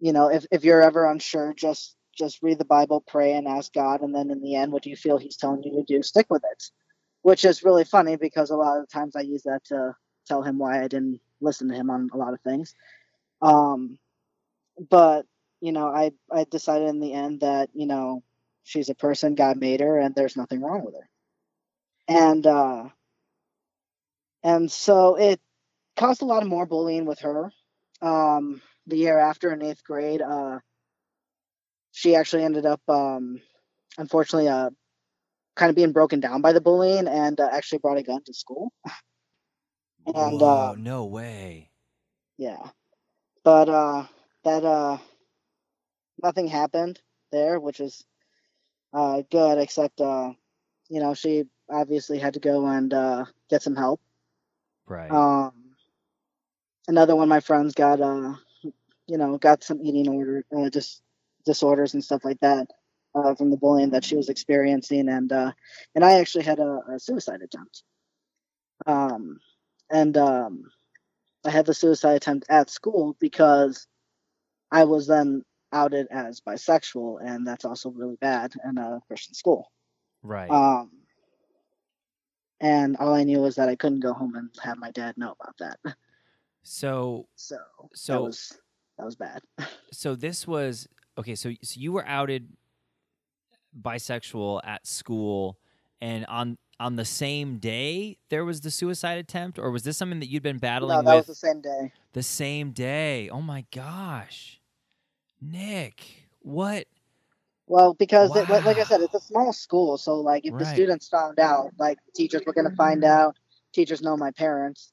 [0.00, 3.72] you know if if you're ever unsure, just just read the Bible, pray, and ask
[3.72, 6.02] God, and then in the end, what do you feel He's telling you to do?
[6.02, 6.64] Stick with it
[7.22, 9.94] which is really funny because a lot of times I use that to
[10.26, 12.74] tell him why I didn't listen to him on a lot of things.
[13.42, 13.98] Um,
[14.90, 15.26] but
[15.60, 18.22] you know, I I decided in the end that you know
[18.64, 21.08] she's a person God made her, and there's nothing wrong with her.
[22.08, 22.84] And uh,
[24.44, 25.40] and so it
[25.98, 27.52] caused a lot of more bullying with her.
[28.00, 30.60] Um, the year after in eighth grade, uh,
[31.92, 33.40] she actually ended up, um,
[33.98, 34.70] unfortunately, uh,
[35.56, 38.32] kind of being broken down by the bullying and uh, actually brought a gun to
[38.32, 38.72] school.
[40.14, 41.70] and Whoa, uh, no way.
[42.38, 42.70] yeah,
[43.44, 44.06] but uh,
[44.44, 44.98] that uh,
[46.22, 47.00] nothing happened
[47.32, 48.04] there, which is
[48.94, 50.32] uh, good, except uh,
[50.88, 54.00] you know she obviously had to go and uh, get some help.
[54.86, 55.10] Right.
[55.10, 55.57] Um,
[56.88, 58.34] another one of my friends got uh,
[59.08, 61.02] you know, got some eating order, uh, just
[61.44, 62.68] disorders and stuff like that
[63.14, 65.52] uh, from the bullying that she was experiencing, and uh,
[65.94, 67.82] and I actually had a, a suicide attempt.
[68.86, 69.40] Um,
[69.90, 70.64] and um,
[71.44, 73.86] I had the suicide attempt at school because
[74.70, 79.70] I was then outed as bisexual, and that's also really bad in a Christian school.
[80.22, 80.50] right.
[80.50, 80.90] Um,
[82.60, 85.34] and all I knew was that I couldn't go home and have my dad know
[85.40, 85.96] about that.
[86.68, 87.56] So So,
[87.94, 88.58] So- that was
[88.98, 89.40] that was bad.
[89.92, 91.34] so this was okay.
[91.34, 92.48] So so you were outed
[93.80, 95.56] bisexual at school,
[96.00, 100.20] and on on the same day there was the suicide attempt, or was this something
[100.20, 101.92] that you'd been battling No, that was with the same day.
[102.12, 103.28] the same day?
[103.30, 104.60] Oh my gosh,
[105.40, 106.86] Nik, what?
[107.66, 110.64] Well, because it, like like I said, it's a small school, so like if the
[110.66, 113.36] students found out, like teachers were gonna find out.
[113.72, 114.92] Teachers know my parents.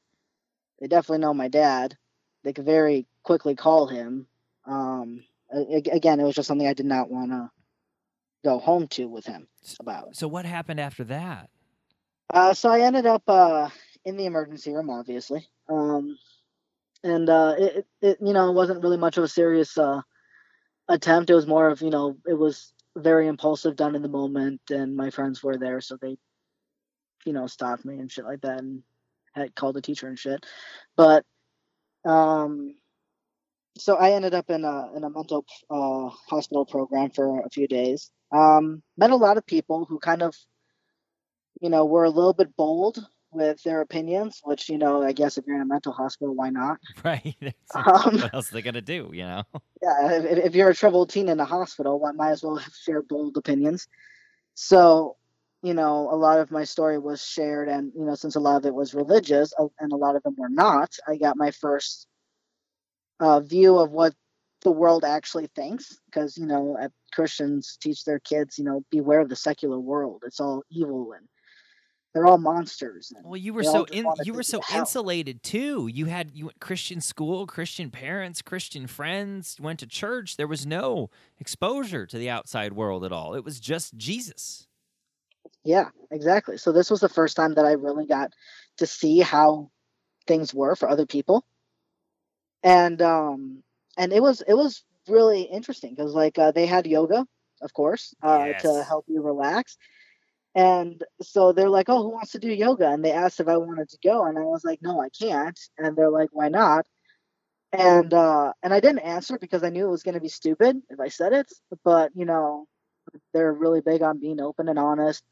[0.79, 1.97] They definitely know my dad.
[2.43, 4.27] They could very quickly call him.
[4.65, 7.49] Um, again, it was just something I did not want to
[8.43, 9.47] go home to with him
[9.79, 10.15] about.
[10.15, 11.49] So what happened after that?
[12.33, 13.69] Uh, so I ended up uh,
[14.03, 15.47] in the emergency room, obviously.
[15.69, 16.17] Um,
[17.03, 20.01] and uh, it, it, you know, wasn't really much of a serious uh,
[20.88, 21.29] attempt.
[21.29, 24.95] It was more of, you know, it was very impulsive, done in the moment, and
[24.95, 26.17] my friends were there, so they,
[27.25, 28.83] you know, stopped me and shit like that, and
[29.35, 30.45] had called the teacher and shit.
[30.95, 31.25] But,
[32.05, 32.75] um,
[33.77, 37.67] so I ended up in a in a mental uh, hospital program for a few
[37.67, 38.09] days.
[38.31, 40.33] Um, met a lot of people who kind of
[41.61, 45.37] you know, were a little bit bold with their opinions, which, you know, I guess
[45.37, 46.77] if you're in a mental hospital, why not?
[47.03, 47.35] Right.
[47.75, 49.09] Um, what else are they gonna do?
[49.11, 49.43] You know.
[49.83, 53.01] yeah, if, if you're a troubled teen in a hospital, why might as well share
[53.01, 53.87] bold opinions.
[54.53, 55.17] So,
[55.65, 58.58] you know, a lot of my story was shared, and, you know, since a lot
[58.58, 62.06] of it was religious and a lot of them were not, I got my first
[63.19, 64.13] uh, view of what
[64.62, 65.97] the world actually thinks.
[66.06, 66.78] Because, you know,
[67.13, 70.21] Christians teach their kids, you know, beware of the secular world.
[70.25, 71.28] It's all evil and
[72.13, 73.12] they're all monsters.
[73.15, 75.88] And, Well, you were so in, you were so insulated too.
[75.91, 80.38] You had you went Christian school, Christian parents, Christian friends, went to church.
[80.38, 83.34] There was no exposure to the outside world at all.
[83.34, 84.67] It was just Jesus.
[85.65, 86.58] Yeah, exactly.
[86.58, 88.34] So this was the first time that I really got
[88.78, 89.71] to see how
[90.28, 91.45] things were for other people.
[92.63, 93.63] And um
[93.97, 97.25] and it was it was really interesting because like uh, they had yoga,
[97.62, 99.78] of course, uh to help you relax.
[100.56, 103.58] And so they're like, "Oh, who wants to do yoga?" And they asked if I
[103.58, 106.88] wanted to go, and I was like, "No, I can't." And they're like, "Why not?"
[107.73, 110.82] And uh and I didn't answer because I knew it was going to be stupid
[110.89, 111.51] if I said it,
[111.84, 112.67] but you know,
[113.34, 115.23] they're really big on being open and honest.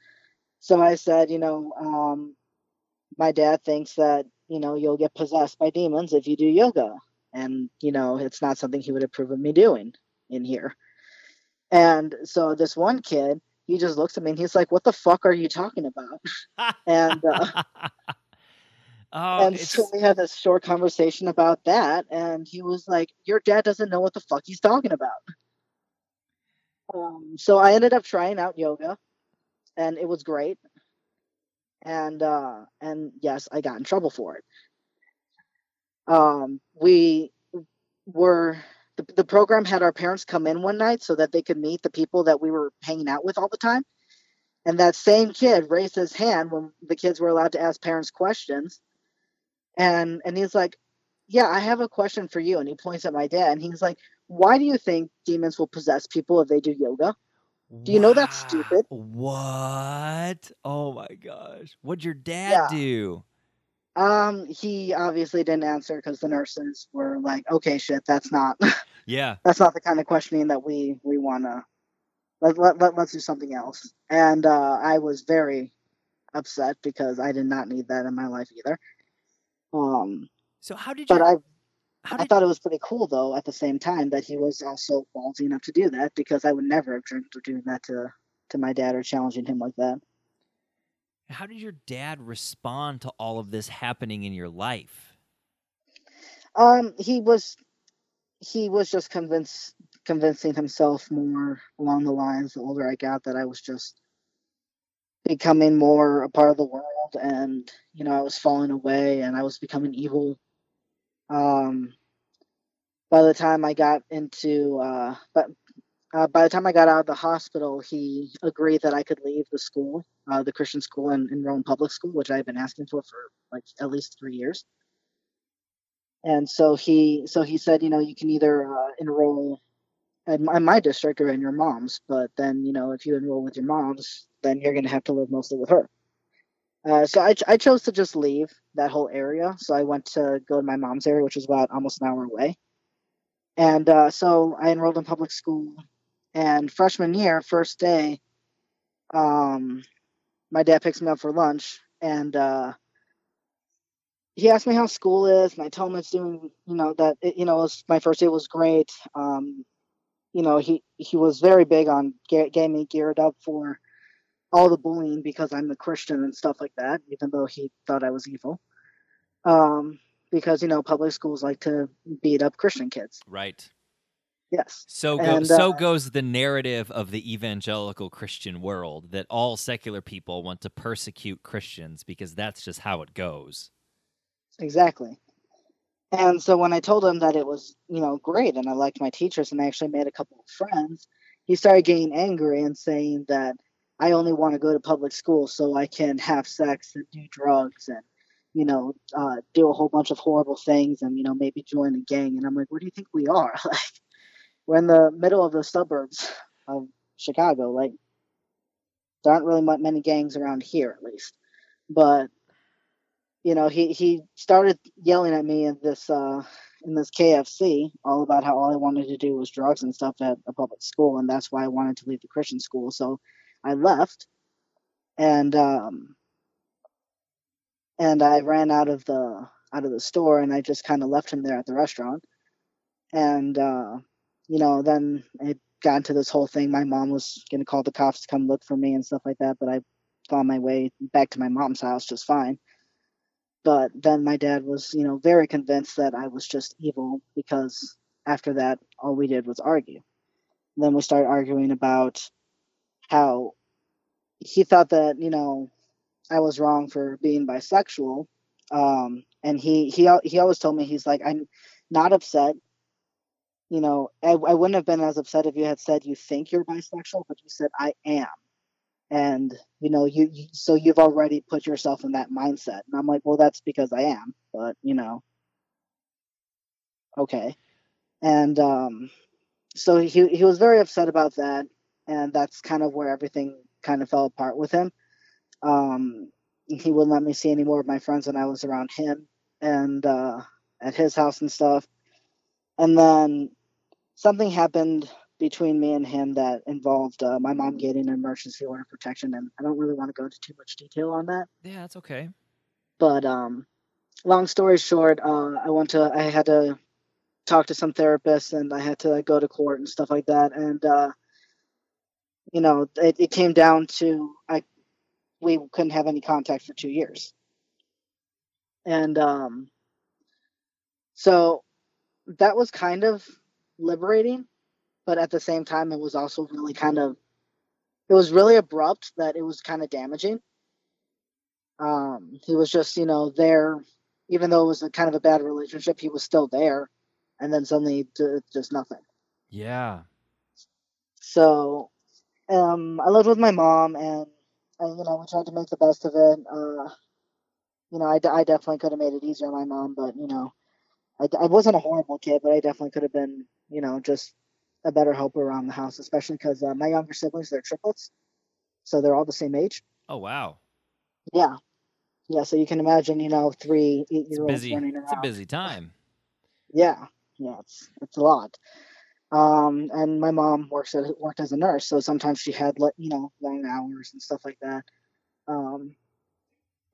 [0.63, 2.37] So I said, you know, um,
[3.17, 6.95] my dad thinks that, you know, you'll get possessed by demons if you do yoga.
[7.33, 9.91] And, you know, it's not something he would approve of me doing
[10.29, 10.73] in here.
[11.69, 14.93] And so this one kid, he just looks at me and he's like, what the
[14.93, 16.21] fuck are you talking about?
[16.87, 17.63] And, uh,
[19.11, 22.05] oh, and it's, so we had this short conversation about that.
[22.09, 25.11] And he was like, your dad doesn't know what the fuck he's talking about.
[26.93, 28.97] Um, so I ended up trying out yoga
[29.77, 30.57] and it was great.
[31.83, 34.43] And uh, and yes, I got in trouble for it.
[36.07, 37.31] Um, we
[38.05, 38.57] were
[38.97, 41.81] the, the program had our parents come in one night so that they could meet
[41.81, 43.83] the people that we were hanging out with all the time.
[44.65, 48.11] And that same kid raised his hand when the kids were allowed to ask parents
[48.11, 48.79] questions.
[49.77, 50.77] And and he's like,
[51.27, 53.81] "Yeah, I have a question for you." And he points at my dad and he's
[53.81, 57.15] like, "Why do you think demons will possess people if they do yoga?"
[57.83, 58.85] Do you know that's stupid?
[58.89, 60.51] What?
[60.63, 61.75] Oh my gosh.
[61.81, 62.67] What'd your dad Yeah.
[62.67, 63.23] do?
[63.95, 68.57] Um, he obviously didn't answer because the nurses were like, "Okay, shit, that's not
[69.05, 69.37] Yeah.
[69.43, 71.63] that's not the kind of questioning that we we want to
[72.41, 75.73] let, let, let let's do something else." And uh, I was very
[76.33, 78.79] upset because I did not need that in my life either.
[79.73, 80.29] Um,
[80.61, 81.15] So how did you?
[81.17, 81.35] but I
[82.05, 85.05] I thought it was pretty cool though at the same time that he was also
[85.15, 88.13] ballsy enough to do that because I would never have dreamed of doing that to
[88.49, 89.99] to my dad or challenging him like that.
[91.29, 95.15] how did your dad respond to all of this happening in your life?
[96.55, 97.57] Um, he was
[98.39, 99.73] he was just convinced
[100.05, 104.01] convincing himself more along the lines the older I got that I was just
[105.23, 109.35] becoming more a part of the world and you know I was falling away and
[109.35, 110.37] I was becoming evil.
[111.33, 111.93] Um,
[113.09, 115.47] by the time I got into uh, but
[116.13, 119.19] uh, by the time I got out of the hospital, he agreed that I could
[119.25, 122.45] leave the school, uh, the Christian school, and enroll in public school, which I had
[122.45, 123.19] been asking for for
[123.51, 124.63] like at least three years.
[126.23, 129.59] And so he so he said you know you can either uh, enroll
[130.27, 133.15] in my, in my district or in your mom's but then you know if you
[133.15, 135.89] enroll with your mom's then you're going to have to live mostly with her
[136.89, 139.55] uh, so I, ch- I chose to just leave that whole area.
[139.57, 142.23] So i went to go to my mom's area which was about almost an hour
[142.25, 142.57] away.
[143.57, 145.75] And uh, so i enrolled in public school.
[146.33, 148.19] And freshman year first day
[149.13, 149.83] um,
[150.51, 151.79] my dad picks me up for lunch.
[152.01, 152.73] And uh,
[154.35, 157.17] he asked me how school is, and I told him it's doing, you know, that
[157.21, 158.91] it, you know, was, my first day was great.
[159.15, 159.63] Um,
[160.33, 163.79] you know, he he was very big on get, getting me geared up for
[164.53, 168.03] all the bullying because I'm a Christian and stuff like that, even though he thought
[168.03, 168.61] I was evil.
[169.43, 169.99] Um,
[170.31, 171.89] because you know, public schools like to
[172.21, 173.19] beat up Christian kids.
[173.27, 173.67] Right.
[174.51, 174.85] Yes.
[174.87, 179.57] So go, And, so uh, goes the narrative of the evangelical Christian world that all
[179.57, 183.71] secular people want to persecute Christians because that's just how it goes.
[184.59, 185.17] Exactly.
[186.11, 189.01] And so when I told him that it was, you know, great and I liked
[189.01, 191.07] my teachers and I actually made a couple of friends,
[191.45, 193.55] he started getting angry and saying that
[193.99, 197.21] I only want to go to public school so I can have sex and do
[197.31, 198.01] drugs and,
[198.53, 201.95] you know, uh, do a whole bunch of horrible things and, you know, maybe join
[201.95, 202.37] a gang.
[202.37, 203.53] And I'm like, where do you think we are?
[203.65, 203.79] like,
[204.65, 206.29] we're in the middle of the suburbs
[206.67, 207.71] of Chicago.
[207.71, 207.91] Like,
[209.23, 211.33] there aren't really many gangs around here, at least.
[211.89, 212.29] But
[213.43, 216.43] you know, he he started yelling at me in this uh
[216.83, 220.15] in this KFC all about how all I wanted to do was drugs and stuff
[220.21, 222.89] at a public school, and that's why I wanted to leave the Christian school.
[222.91, 223.19] So
[223.63, 224.27] I left,
[225.17, 226.15] and um,
[227.99, 231.09] and I ran out of the out of the store, and I just kind of
[231.09, 232.23] left him there at the restaurant,
[233.13, 233.97] and uh,
[234.47, 236.71] you know, then it got into this whole thing.
[236.71, 239.37] My mom was gonna call the cops to come look for me and stuff like
[239.39, 239.81] that, but I
[240.29, 242.59] found my way back to my mom's house just fine.
[243.63, 247.97] But then my dad was you know very convinced that i was just evil because
[248.25, 250.01] after that all we did was argue.
[250.77, 252.29] Then we started arguing about
[253.13, 253.51] how
[254.39, 255.69] he thought that you know
[256.31, 258.25] i was wrong for being bisexual.
[258.71, 261.47] Um and he he he always told me he's like i'm
[261.91, 262.55] not upset.
[263.69, 266.51] You know I, I wouldn't have been as upset if you had said you think
[266.51, 268.27] you're bisexual but you said i am
[269.11, 272.81] and you know you, you so you've already put yourself in that mindset.
[272.87, 275.21] And i'm like well that's because i am but you know.
[277.17, 277.55] Okay.
[278.21, 279.09] And um
[279.75, 281.65] so he he was very upset about that
[282.07, 284.91] and that's kind of where everything kind of fell apart with him.
[285.61, 286.31] Um
[286.67, 289.27] he wouldn't let me see any more of my friends when i was around him
[289.61, 290.41] and uh
[290.81, 291.85] at his house and stuff.
[292.77, 293.51] And then
[294.15, 298.85] something happened between me and him that involved uh, my mom getting an emergency order
[298.89, 301.47] protection and i don't really want to go into too much detail on that.
[301.63, 302.29] Yeah, that's okay.
[302.99, 303.65] but um
[304.25, 306.77] long story short uh i went to i had to
[307.45, 310.53] talk to some therapists and i had to go to court and stuff like that.
[310.55, 311.11] And uh
[312.53, 314.63] you know it, it came down to i
[315.41, 317.33] we couldn't have any contact for two years.
[318.85, 319.69] And um
[321.15, 321.63] so
[322.39, 323.27] that was kind of
[323.77, 324.45] liberating
[325.05, 327.17] but at the same time it was also really kind of
[328.09, 330.39] it was really abrupt that it was kind of damaging.
[331.79, 333.83] Um he was just you know there
[334.29, 336.89] even though it was a kind of a bad relationship he was still there
[337.39, 338.07] and then suddenly
[338.53, 339.01] just nothing.
[339.49, 340.01] Yeah.
[341.19, 341.89] so
[342.49, 344.25] um i lived with my mom and,
[344.79, 346.39] and you know we tried to make the best of it.
[346.51, 346.89] Uh
[347.91, 350.27] you know I, I definitely could have made it easier on my mom but you
[350.27, 350.53] know
[351.19, 354.33] I wasn't a horrible kid but i definitely could have been you know just
[354.85, 358.11] a better helper around the house especially because uh, my younger siblings they're triplets
[358.83, 359.81] so they're all the same age.
[360.09, 360.57] Oh wow.
[361.33, 361.55] yeah.
[362.27, 365.21] Yeah so you can imagine you know three eight year olds running around It's a
[365.21, 365.93] busy time.
[366.73, 367.05] yeah.
[367.37, 368.57] Yeah it's it's a lot
[369.33, 372.93] um and my mom works at worked as a nurse so sometimes she had like
[372.97, 374.83] you know long hours and stuff like that
[375.47, 375.95] um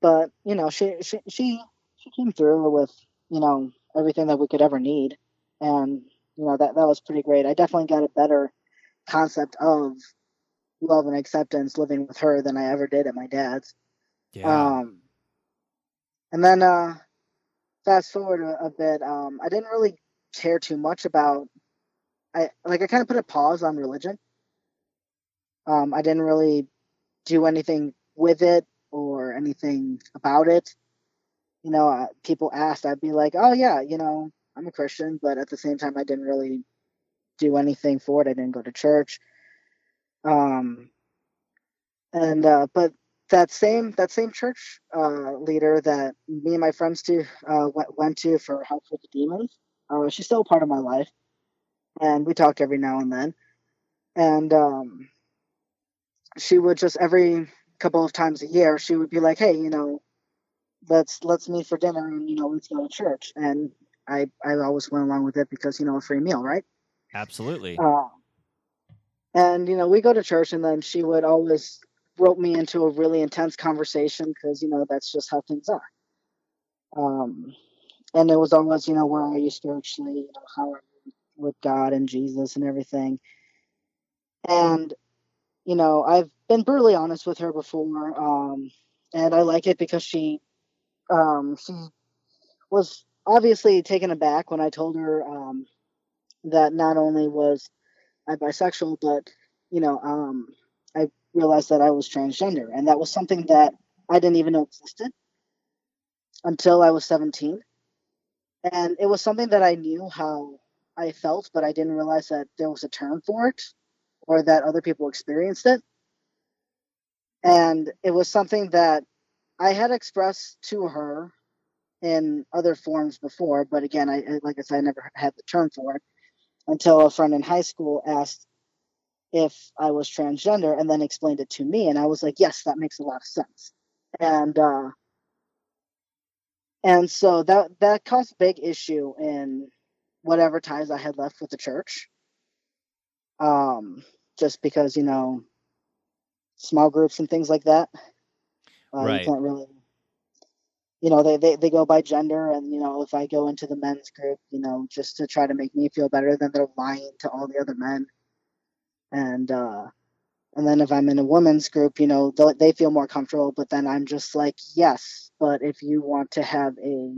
[0.02, 1.60] but you know she she she
[1.96, 2.92] she came through with
[3.30, 5.18] you know everything that we could ever need,
[5.60, 6.02] and
[6.36, 7.46] you know that that was pretty great.
[7.46, 8.52] I definitely got a better
[9.08, 9.92] concept of
[10.82, 13.74] love and acceptance living with her than I ever did at my dad's.
[14.32, 14.72] Yeah.
[14.80, 15.00] Um,
[16.32, 16.94] and then uh,
[17.84, 19.98] fast forward a, a bit, um, I didn't really
[20.34, 21.48] care too much about.
[22.34, 24.18] I like I kind of put a pause on religion.
[25.66, 26.66] Um, I didn't really
[27.26, 30.74] do anything with it or anything about it.
[31.62, 35.18] You know, uh, people asked, I'd be like, "Oh yeah, you know, I'm a Christian,"
[35.22, 36.64] but at the same time, I didn't really
[37.38, 38.28] do anything for it.
[38.28, 39.20] I didn't go to church.
[40.24, 40.90] Um,
[42.12, 42.92] and uh, but
[43.30, 47.98] that same that same church uh, leader that me and my friends to uh, went,
[47.98, 49.56] went to for help with the demons,
[49.88, 51.08] uh, she's still a part of my life,
[52.00, 53.34] and we talk every now and then.
[54.16, 55.08] And um,
[56.38, 59.70] she would just every couple of times a year, she would be like, "Hey, you
[59.70, 60.02] know,
[60.88, 63.70] let's let's meet for dinner, and you know, let's go to church." And
[64.08, 66.64] I I always went along with it because you know a free meal, right?
[67.14, 67.78] Absolutely.
[67.78, 68.08] Uh,
[69.34, 71.80] and you know, we go to church, and then she would always
[72.18, 75.82] rope me into a really intense conversation because you know that's just how things are.
[76.96, 77.54] Um,
[78.14, 80.14] and it was always, you know, where are you spiritually?
[80.14, 80.82] You know, how are
[81.40, 83.18] with God and Jesus and everything?
[84.48, 84.92] And
[85.64, 88.70] you know, I've been brutally honest with her before, um,
[89.14, 90.40] and I like it because she,
[91.10, 91.72] um, she
[92.70, 95.66] was obviously taken aback when I told her um,
[96.44, 97.68] that not only was
[98.28, 99.30] I bisexual, but
[99.70, 100.48] you know, um,
[100.96, 103.74] I realized that I was transgender, and that was something that
[104.08, 105.12] I didn't even know existed
[106.44, 107.60] until I was 17.
[108.72, 110.59] And it was something that I knew how
[111.00, 113.62] I felt, but I didn't realize that there was a term for it
[114.26, 115.80] or that other people experienced it.
[117.42, 119.04] And it was something that
[119.58, 121.32] I had expressed to her
[122.02, 125.70] in other forms before, but again, I like I said, I never had the term
[125.70, 126.02] for it
[126.66, 128.46] until a friend in high school asked
[129.32, 131.88] if I was transgender and then explained it to me.
[131.88, 133.72] And I was like, yes, that makes a lot of sense.
[134.18, 134.90] And, uh,
[136.82, 139.70] and so that, that caused a big issue in
[140.22, 142.08] whatever ties I had left with the church.
[143.38, 144.04] Um,
[144.38, 145.42] just because, you know,
[146.56, 147.88] small groups and things like that.
[148.94, 149.20] Uh, Right.
[149.20, 149.66] You can't really,
[151.00, 152.50] you know, they, they, they go by gender.
[152.50, 155.46] And, you know, if I go into the men's group, you know, just to try
[155.46, 158.06] to make me feel better, then they're lying to all the other men
[159.12, 159.86] and uh
[160.56, 163.52] and then if i'm in a women's group you know th- they feel more comfortable
[163.56, 167.12] but then i'm just like yes but if you want to have a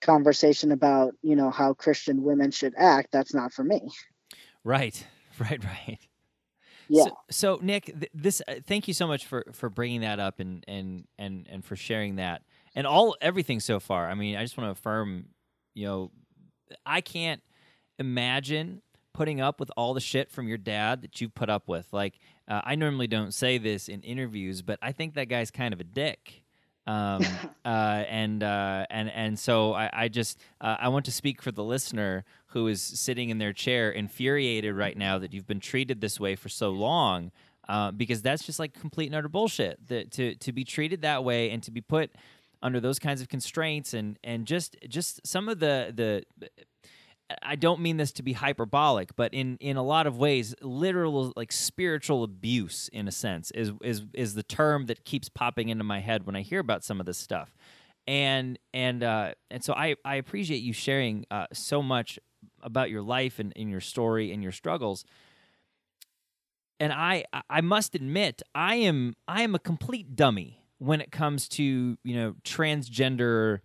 [0.00, 3.88] conversation about you know how christian women should act that's not for me
[4.64, 5.04] Right.
[5.40, 5.62] Right.
[5.64, 5.98] Right.
[6.88, 10.18] yeah So, so Nik, th- this uh, thank you so much for for bringing that
[10.18, 12.42] up and and and and for sharing that
[12.74, 14.10] and all everything so far.
[14.10, 15.26] I mean, I just want to affirm,
[15.74, 16.10] you know,
[16.84, 17.40] I can't
[18.00, 18.82] imagine
[19.14, 21.86] putting up with all the shit from your dad that you put up with.
[21.92, 22.18] Like,
[22.48, 25.80] uh, I normally don't say this in interviews, but I think that guy's kind of
[25.80, 26.42] a dick.
[26.88, 27.22] Um,
[27.64, 31.52] uh, and uh, and and so I, I just uh, I want to speak for
[31.52, 36.00] the listener who is sitting in their chair, infuriated right now that you've been treated
[36.00, 37.30] this way for so long,
[37.68, 39.86] uh, because that's just like complete and utter bullshit.
[39.88, 42.10] That to to be treated that way and to be put
[42.62, 46.48] under those kinds of constraints and and just just some of the the
[47.42, 51.32] I don't mean this to be hyperbolic, but in in a lot of ways, literal
[51.36, 55.84] like spiritual abuse in a sense is is is the term that keeps popping into
[55.84, 57.54] my head when I hear about some of this stuff.
[58.06, 62.18] And and uh, and so I I appreciate you sharing uh, so much
[62.62, 65.04] about your life and, and your story and your struggles.
[66.80, 71.46] And I I must admit I am I am a complete dummy when it comes
[71.50, 71.62] to
[72.02, 73.60] you know transgender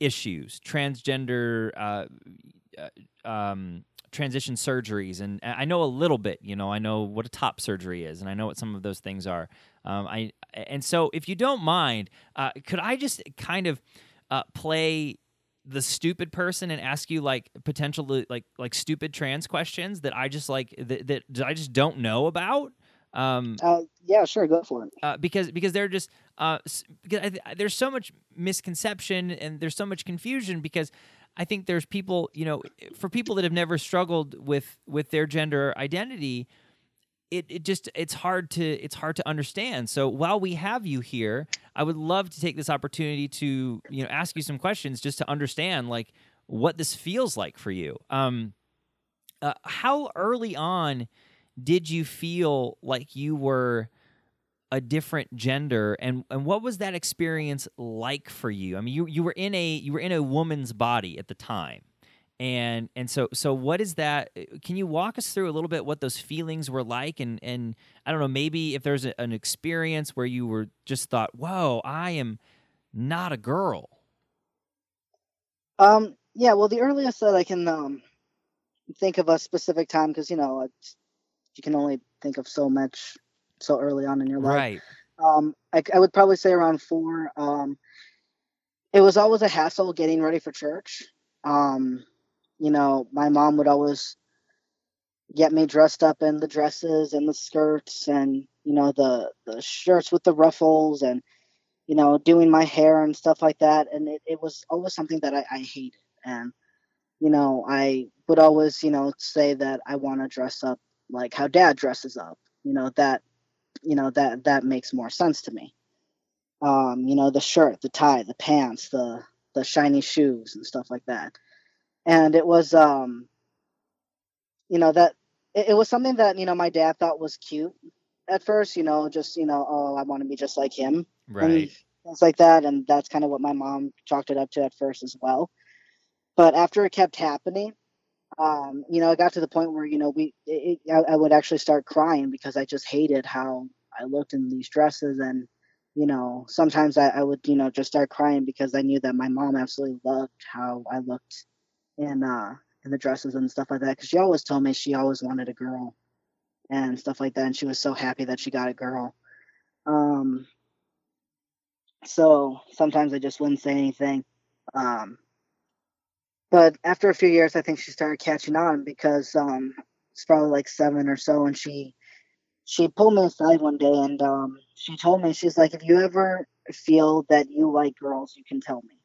[0.00, 2.06] issues, transgender uh,
[3.24, 6.38] um, transition surgeries, and I know a little bit.
[6.42, 8.82] You know, I know what a top surgery is, and I know what some of
[8.82, 9.48] those things are.
[9.84, 13.82] Um, I and so, if you don't mind, uh, could I just kind of
[14.30, 15.18] uh, play
[15.66, 20.28] the stupid person and ask you like potential like like stupid trans questions that I
[20.28, 22.72] just like that, that I just don't know about?
[23.12, 26.58] Um, uh, yeah sure go for it uh, because because they're just uh,
[27.02, 30.90] because I there's so much misconception and there's so much confusion because
[31.36, 32.62] I think there's people you know
[32.96, 36.48] for people that have never struggled with with their gender identity
[37.30, 39.90] it, it just it's hard to it's hard to understand.
[39.90, 44.02] So while we have you here I would love to take this opportunity to you
[44.02, 46.12] know ask you some questions just to understand like
[46.46, 47.98] what this feels like for you.
[48.10, 48.54] Um
[49.42, 51.06] uh, how early on
[51.62, 53.88] did you feel like you were
[54.74, 58.76] a different gender and and what was that experience like for you?
[58.76, 61.34] I mean you you were in a you were in a woman's body at the
[61.36, 61.82] time
[62.40, 64.30] and and so so what is that
[64.64, 67.20] can you walk us through a little bit what those feelings were like?
[67.20, 71.08] And and i don't know maybe if there's a, an experience where you were just
[71.08, 72.40] thought whoa i am
[72.92, 73.90] not a girl.
[75.78, 78.02] Um yeah well the earliest that i can um
[78.98, 80.68] think of a specific time because you know
[81.56, 83.16] you can only think of so much
[83.64, 84.54] so early on in your life.
[84.54, 84.80] Right.
[85.18, 87.30] Um, I, I would probably say around four.
[87.36, 87.78] Um,
[88.92, 91.02] it was always a hassle getting ready for church.
[91.44, 92.04] Um,
[92.58, 94.16] you know, my mom would always
[95.34, 99.60] get me dressed up in the dresses and the skirts and you know the the
[99.60, 101.22] shirts with the ruffles and
[101.86, 105.18] you know doing my hair and stuff like that and it, it was always something
[105.20, 106.52] that I, I hated and
[107.20, 110.78] you know i would always you know say that i want to dress up
[111.10, 113.22] like how dad dresses up you know that
[113.84, 115.74] you know that that makes more sense to me.
[116.62, 119.22] Um you know the shirt the tie the pants the
[119.54, 121.36] the shiny shoes and stuff like that.
[122.06, 123.28] And it was um
[124.68, 125.14] you know that
[125.54, 127.74] it, it was something that you know my dad thought was cute
[128.28, 131.06] at first you know just you know oh i want to be just like him.
[131.28, 131.50] Right.
[131.50, 131.70] and
[132.04, 134.74] things like that and that's kind of what my mom chalked it up to at
[134.74, 135.50] first as well.
[136.36, 137.72] But after it kept happening
[138.38, 141.16] um, you know, it got to the point where you know we it, I, I,
[141.16, 143.68] would actually start crying because I just hated how
[143.98, 145.46] I looked in these dresses, and
[145.94, 149.14] you know, sometimes I, I would you know just start crying because I knew that
[149.14, 151.44] my mom absolutely loved how I looked
[151.98, 152.54] in uh
[152.84, 155.48] in the dresses and stuff like that because she always told me she always wanted
[155.48, 155.94] a girl
[156.70, 159.14] and stuff like that, and she was so happy that she got a girl.
[159.86, 160.46] Um,
[162.04, 164.24] so sometimes I just wouldn't say anything.
[164.74, 165.18] Um,
[166.50, 169.74] but after a few years, I think she started catching on because um,
[170.12, 171.94] it's probably like seven or so, and she
[172.64, 176.00] she pulled me aside one day and um, she told me she's like, if you
[176.00, 178.98] ever feel that you like girls, you can tell me.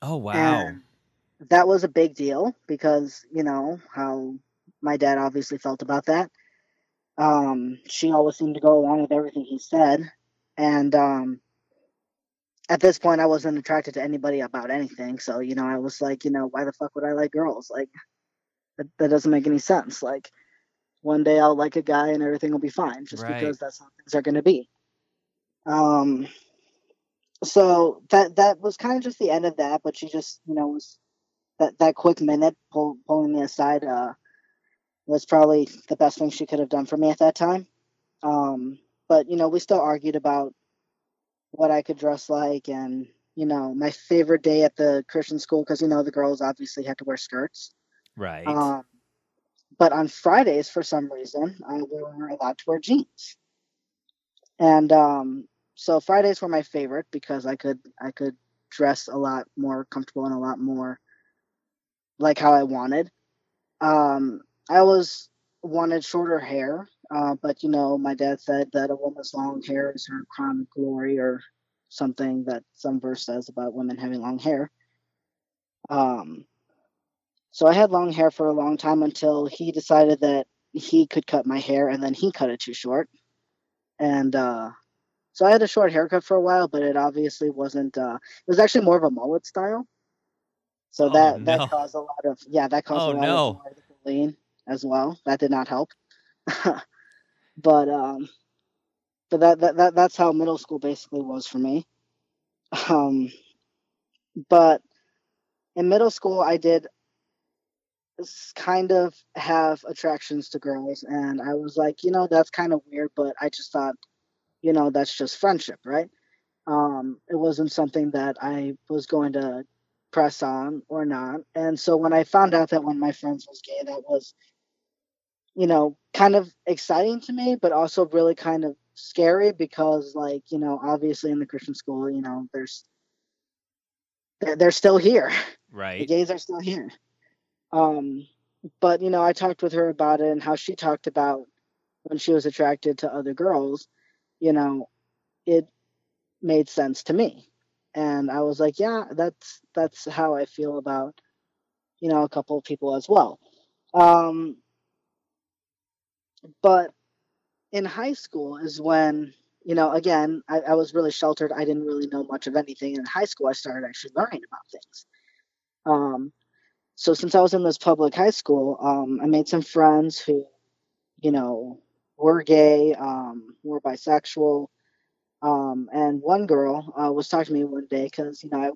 [0.00, 0.66] Oh wow.
[0.66, 0.82] And
[1.50, 4.34] that was a big deal because you know how
[4.80, 6.30] my dad obviously felt about that.
[7.18, 10.10] Um, she always seemed to go along with everything he said,
[10.56, 11.40] and um,
[12.68, 15.18] at this point I wasn't attracted to anybody about anything.
[15.18, 17.70] So, you know, I was like, you know, why the fuck would I like girls?
[17.70, 17.88] Like
[18.78, 20.02] that, that doesn't make any sense.
[20.02, 20.30] Like
[21.02, 23.34] one day I'll like a guy and everything will be fine just right.
[23.34, 24.68] because that's how things are going to be.
[25.66, 26.26] Um
[27.42, 30.54] so that that was kind of just the end of that, but she just, you
[30.54, 30.98] know, was
[31.58, 34.14] that that quick minute pull, pulling me aside uh
[35.06, 37.66] was probably the best thing she could have done for me at that time.
[38.22, 40.54] Um but you know, we still argued about
[41.54, 45.62] what I could dress like and you know my favorite day at the Christian school
[45.62, 47.72] because you know the girls obviously had to wear skirts.
[48.16, 48.46] Right.
[48.46, 48.84] Um,
[49.78, 53.36] but on Fridays, for some reason, uh, we were allowed to wear jeans.
[54.58, 58.36] And um, so Fridays were my favorite because I could I could
[58.70, 60.98] dress a lot more comfortable and a lot more
[62.18, 63.10] like how I wanted.
[63.80, 65.28] Um, I always
[65.62, 69.92] wanted shorter hair, uh, but you know, my dad said that a woman's long hair
[69.94, 71.40] is her crown of glory, or
[71.88, 74.70] something that some verse says about women having long hair.
[75.88, 76.44] Um,
[77.52, 81.26] so I had long hair for a long time until he decided that he could
[81.26, 83.08] cut my hair, and then he cut it too short.
[84.00, 84.70] And uh,
[85.34, 87.96] so I had a short haircut for a while, but it obviously wasn't.
[87.96, 89.86] Uh, it was actually more of a mullet style.
[90.90, 91.44] So oh, that no.
[91.44, 93.62] that caused a lot of yeah that caused oh, a lot no.
[93.66, 94.36] of lean
[94.66, 95.20] as well.
[95.26, 95.90] That did not help.
[97.56, 98.28] but um,
[99.30, 101.86] but that, that that that's how middle school basically was for me.
[102.88, 103.30] Um,
[104.48, 104.82] but
[105.76, 106.86] in middle school, I did
[108.54, 112.80] kind of have attractions to girls, and I was like, you know, that's kind of
[112.90, 113.94] weird, but I just thought,
[114.62, 116.08] you know, that's just friendship, right?
[116.66, 119.64] Um, it wasn't something that I was going to
[120.12, 121.40] press on or not.
[121.54, 124.34] And so when I found out that one of my friends was gay, that was
[125.54, 130.42] you know, kind of exciting to me, but also really kind of scary because, like,
[130.50, 132.84] you know, obviously in the Christian school, you know, there's
[134.40, 135.30] they're, they're still here.
[135.76, 135.98] Right.
[135.98, 136.88] The gays are still here.
[137.72, 138.28] Um,
[138.80, 141.46] but you know, I talked with her about it and how she talked about
[142.04, 143.88] when she was attracted to other girls.
[144.38, 144.88] You know,
[145.46, 145.66] it
[146.40, 147.48] made sense to me,
[147.92, 151.20] and I was like, yeah, that's that's how I feel about
[151.98, 153.40] you know a couple of people as well.
[153.92, 154.56] Um,
[156.62, 156.90] but
[157.72, 159.34] in high school is when,
[159.64, 161.52] you know, again, I, I was really sheltered.
[161.52, 162.96] I didn't really know much of anything.
[162.96, 165.06] In high school, I started actually learning about things.
[165.86, 166.32] Um,
[166.96, 170.46] so since I was in this public high school, um, I made some friends who,
[171.22, 171.80] you know,
[172.16, 174.68] were gay, um, were bisexual.
[175.42, 178.70] Um, and one girl uh, was talking to me one day because, you know, I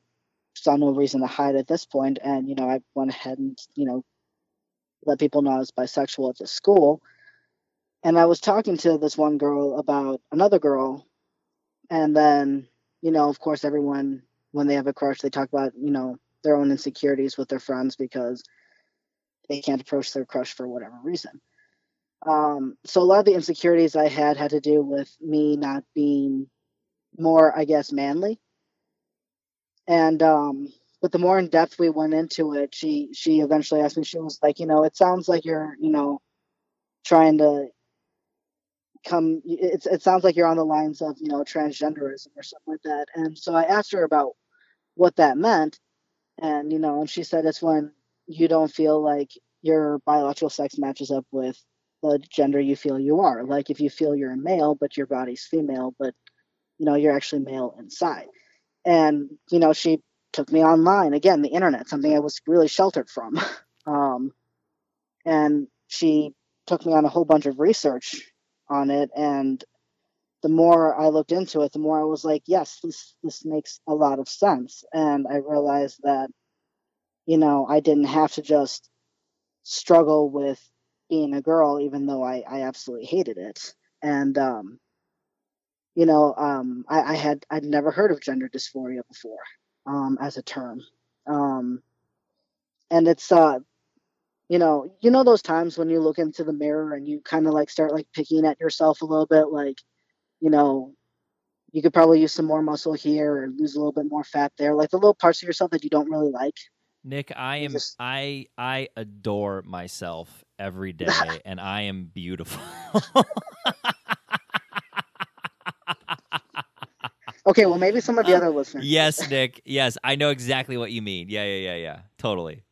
[0.55, 3.59] saw no reason to hide at this point, and you know, I went ahead and
[3.75, 4.05] you know,
[5.07, 7.01] let people know I was bisexual at the school.
[8.03, 11.07] And I was talking to this one girl about another girl,
[11.91, 12.69] and then
[13.03, 14.23] you know, of course, everyone
[14.53, 17.61] when they have a crush, they talk about you know their own insecurities with their
[17.61, 18.43] friends because
[19.49, 21.41] they can't approach their crush for whatever reason.
[22.27, 25.85] Um, so a lot of the insecurities I had had to do with me not
[25.95, 26.49] being
[27.19, 28.41] more, I guess, manly
[29.87, 30.69] and um,
[31.01, 34.05] but the more in depth we went into it, she she eventually asked me.
[34.05, 36.21] She was like, you know, it sounds like you're, you know,
[37.05, 37.69] trying to
[39.07, 39.43] come.
[39.45, 42.83] It it sounds like you're on the lines of, you know, transgenderism or something like
[42.85, 43.07] that.
[43.15, 44.33] And so I asked her about
[44.95, 45.79] what that meant,
[46.41, 47.93] and you know, and she said it's when
[48.27, 49.31] you don't feel like
[49.63, 51.63] your biological sex matches up with
[52.03, 53.45] the gender you feel you are.
[53.45, 56.15] Like if you feel you're a male, but your body's female, but
[56.79, 58.27] you know, you're actually male inside
[58.85, 60.01] and you know she
[60.33, 63.39] took me online again the internet something i was really sheltered from
[63.87, 64.33] um,
[65.25, 66.33] and she
[66.67, 68.23] took me on a whole bunch of research
[68.71, 69.65] on it and
[70.43, 73.81] the more i looked into it the more i was like yes this this makes
[73.89, 74.85] a lot of sense.
[74.93, 76.29] And i realized that
[77.27, 78.89] you know i didn't have to just
[79.63, 80.61] struggle with
[81.11, 83.75] being a girl even though i, I absolutely hated it.
[84.03, 84.79] And um,
[85.99, 89.41] you know, um, I, I, had I'd never heard of gender dysphoria before
[89.85, 90.81] um, as a term,
[91.27, 91.83] um,
[92.89, 93.59] and it's uh,
[94.49, 97.47] you know, you know those times when you look into the mirror and you kind
[97.47, 99.79] of like start like picking at yourself a little bit, like,
[100.41, 100.95] you know,
[101.73, 104.53] you could probably use some more muscle here or lose a little bit more fat
[104.57, 106.57] there, like the little parts of yourself that you don't really like.
[107.05, 107.95] Nik, I am just...
[108.01, 111.13] I I adore myself every day,
[111.45, 112.63] and I am beautiful.
[117.47, 118.85] Okay, well, maybe some of the uh, other listeners.
[118.85, 119.63] Yes, Nik.
[119.65, 121.31] Yes, I know exactly what you mean.
[121.31, 122.01] Yeah, yeah, yeah, yeah.
[122.19, 122.63] Totally.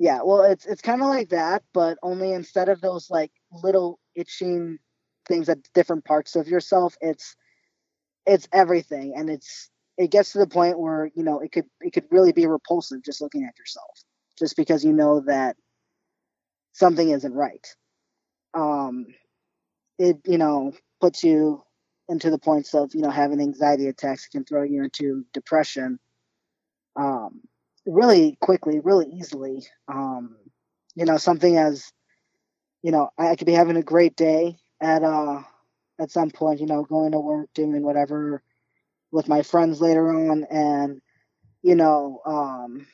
[0.00, 4.00] Yeah, well, it's it's kind of like that, but only instead of those like little
[4.16, 4.78] itching
[5.28, 7.36] things at different parts of yourself, it's
[8.26, 11.92] it's everything, and it's it gets to the point where you know it could it
[11.92, 13.98] could really be repulsive just looking at yourself,
[14.38, 15.56] just because you know that
[16.72, 17.66] something isn't right.
[18.54, 19.06] Um,
[19.98, 21.62] it you know puts you
[22.08, 25.98] into the points of you know having anxiety attacks can throw you into depression
[26.96, 27.42] um,
[27.90, 29.66] really quickly, really easily.
[29.88, 30.36] Um,
[30.94, 31.90] you know, something as
[32.82, 35.42] you know, I, could be having a great day at uh
[36.00, 38.42] at some point, you know, going to work, doing whatever
[39.12, 41.00] with my friends later on, and
[41.62, 42.86] you know, um,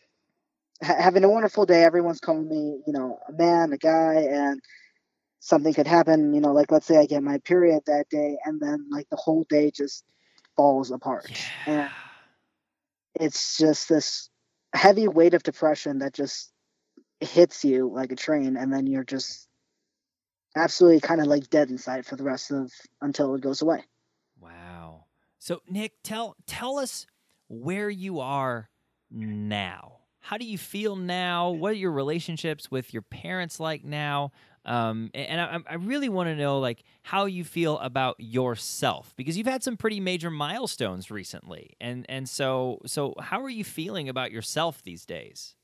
[0.82, 1.84] ha- having a wonderful day.
[1.84, 4.61] Everyone's calling me, you know, a man, a guy, and
[5.40, 8.61] something could happen, you know, like let's say I get my period that day and
[8.61, 10.05] then like the whole day just
[10.57, 11.30] falls apart.
[11.66, 11.72] Yeah.
[11.72, 11.90] And
[13.20, 14.28] it's just this
[14.74, 16.52] heavy weight of depression that just
[17.20, 19.48] hits you like a train and then you're just
[20.54, 23.84] absolutely kind of like dead inside for the rest of until it goes away.
[24.40, 25.06] Wow.
[25.38, 27.06] So Nik, tell tell us
[27.48, 28.70] where you are
[29.10, 29.98] now.
[30.20, 31.50] How do you feel now?
[31.50, 34.32] What are your relationships with your parents like now?
[34.66, 39.38] Um, and I, I really want to know like how you feel about yourself because
[39.38, 44.08] you've had some pretty major milestones recently, and and so so how are you feeling
[44.08, 45.54] about yourself these days?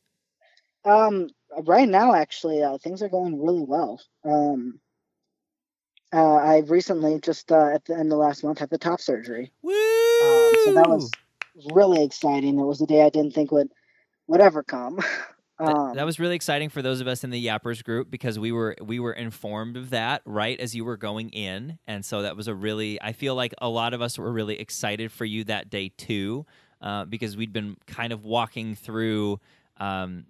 [0.85, 1.31] Um,
[1.65, 4.01] right now, actually, uh, things are going really well.
[4.25, 4.81] Um,
[6.13, 9.53] uh, I recently just uh, at the end of last month had the top surgery.
[9.63, 9.73] Woo!
[9.73, 11.11] Um, so that was
[11.75, 12.59] really exciting.
[12.59, 13.73] It was a day I didn't think would
[14.27, 15.01] would ever come.
[15.59, 18.53] Um, that, was really exciting for those of us in the Yappers group because we
[18.53, 22.37] were we were informed of that right as you were going in, and so that
[22.37, 25.45] was a really I feel like a lot of us were really excited for you
[25.45, 26.47] that day too,
[26.81, 29.41] uh, because we'd been kind of walking through.
[29.77, 30.27] Um,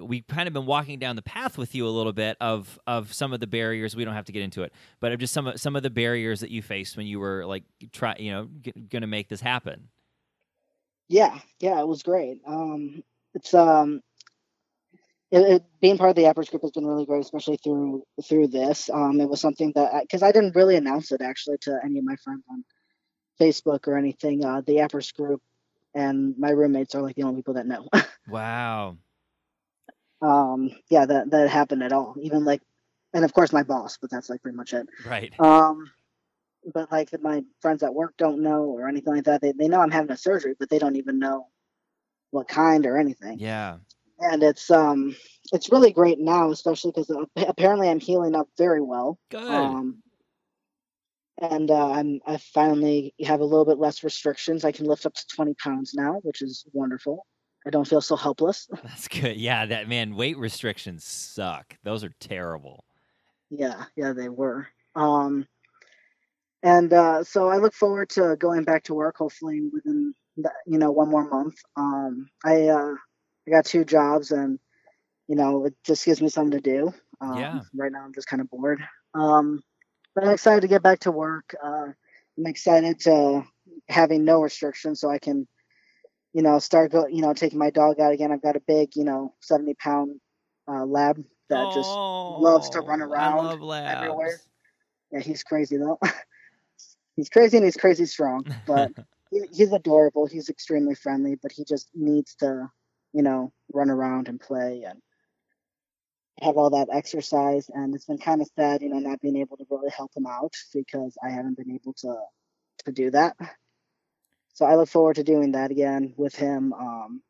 [0.00, 3.12] we've kind of been walking down the path with you a little bit of of
[3.12, 3.96] some of the barriers.
[3.96, 5.90] We don't have to get into it, but of just some of some of the
[5.90, 9.28] barriers that you faced when you were like try you know g- going to make
[9.28, 9.88] this happen.
[11.08, 12.38] Yeah, yeah, it was great.
[12.46, 13.02] Um,
[13.34, 14.02] it's um
[15.32, 18.48] it, it, being part of the Yappers group has been really great, especially through through
[18.48, 18.90] this.
[18.90, 21.98] Um, it was something that because I, I, didn't really announce it actually to any
[21.98, 22.62] of my friends on
[23.40, 24.44] Facebook or anything.
[24.44, 25.40] Uh, the Yappers group
[25.94, 27.88] and my roommates are like the only people that know.
[28.28, 28.98] wow.
[30.20, 32.14] Um, yeah, that that happened at all.
[32.20, 32.60] Even like,
[33.14, 34.86] and of course my boss, but that's like pretty much it.
[35.06, 35.32] Right.
[35.40, 35.90] Um,
[36.74, 39.40] but like my friends at work don't know or anything like that.
[39.40, 41.46] They they know I'm having a surgery, but they don't even know
[42.32, 43.38] what kind or anything.
[43.38, 43.78] Yeah
[44.22, 45.14] and it's um
[45.52, 49.18] it's really great now, especially because apparently I'm healing up very well.
[49.30, 49.50] Good.
[49.50, 50.02] Um,
[51.38, 54.64] and uh, I'm I finally have a little bit less restrictions.
[54.64, 57.26] I can lift up to 20 pounds now, which is wonderful.
[57.66, 58.68] I don't feel so helpless.
[58.82, 59.36] That's good.
[59.36, 61.76] Yeah, that man, weight restrictions suck.
[61.82, 62.84] Those are terrible.
[63.50, 64.68] Yeah, yeah, they were.
[64.94, 65.46] Um,
[66.62, 70.78] and uh, so I look forward to going back to work, hopefully within the, you
[70.78, 71.56] know one more month.
[71.76, 72.94] Um, I uh,
[73.46, 74.58] I got two jobs, and
[75.28, 76.92] you know it just gives me something to do.
[77.20, 77.60] Um, Yeah.
[77.74, 78.80] Right now, I'm just kind of bored.
[79.14, 79.62] Um,
[80.14, 81.54] but I'm excited to get back to work.
[81.62, 81.88] Uh,
[82.38, 83.42] I'm excited to
[83.88, 85.46] having no restrictions, so I can,
[86.32, 88.32] you know, start go, you know, taking my dog out again.
[88.32, 90.20] I've got a big, you know, 70 pound
[90.68, 93.96] uh, lab that just loves to run Oh, around I love labs.
[93.96, 94.40] everywhere.
[95.12, 95.98] yeah, he's crazy though.
[97.16, 98.90] he's crazy and he's crazy strong, but
[99.30, 100.26] he, he's adorable.
[100.26, 102.70] He's extremely friendly, but he just needs to,
[103.12, 105.00] you know, run around and play and
[106.40, 107.70] have all that exercise.
[107.72, 110.26] And it's been kind of sad, you know, not being able to really help him
[110.26, 112.16] out because I haven't been able to
[112.84, 113.36] to do that.
[114.54, 116.72] So I look forward to doing that again with him.
[116.72, 117.22] Um,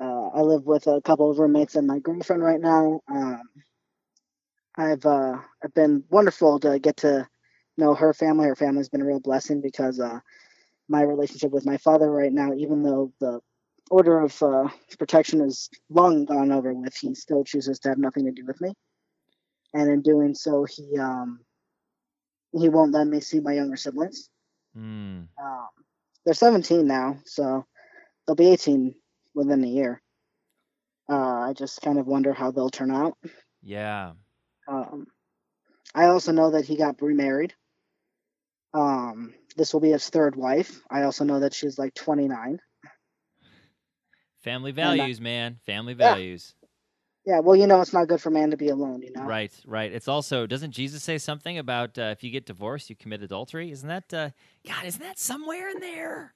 [0.00, 3.00] uh, I live with a couple of roommates and my girlfriend right now.
[3.08, 3.42] Um,
[4.76, 7.28] I've uh, I've been wonderful to get to
[7.78, 8.46] know her family.
[8.46, 10.18] Her family's been a real blessing because uh,
[10.88, 13.40] my relationship with my father right now, even though the
[13.90, 14.68] order of uh,
[14.98, 18.60] protection is long gone over with, he still chooses to have nothing to do with
[18.60, 18.72] me.
[19.72, 21.40] And in doing so, he um,
[22.52, 24.30] he won't let me see my younger siblings.
[24.76, 25.68] Mm, Um,
[26.24, 27.64] they're 17 now, so
[28.26, 28.94] they'll be 18
[29.34, 30.00] within a year.
[31.10, 33.18] Uh, I just kind of wonder how they'll turn out.
[33.62, 34.12] yeah.
[34.66, 35.06] Um,
[35.94, 37.54] I also know that he got remarried.
[38.72, 40.80] Um, this will be his third wife.
[40.90, 42.58] I also know that she's like 29.
[44.44, 45.58] Family values, man.
[45.64, 46.54] Family values.
[47.26, 49.24] Yeah, well, you know, it's not good for man to be alone, you know?
[49.24, 49.90] Right, right.
[49.90, 53.70] It's also doesn't Jesus say something about uh, if you get divorced, you commit adultery?
[53.70, 54.30] Isn't that uh,
[54.68, 54.84] God?
[54.84, 56.34] Isn't that somewhere in there?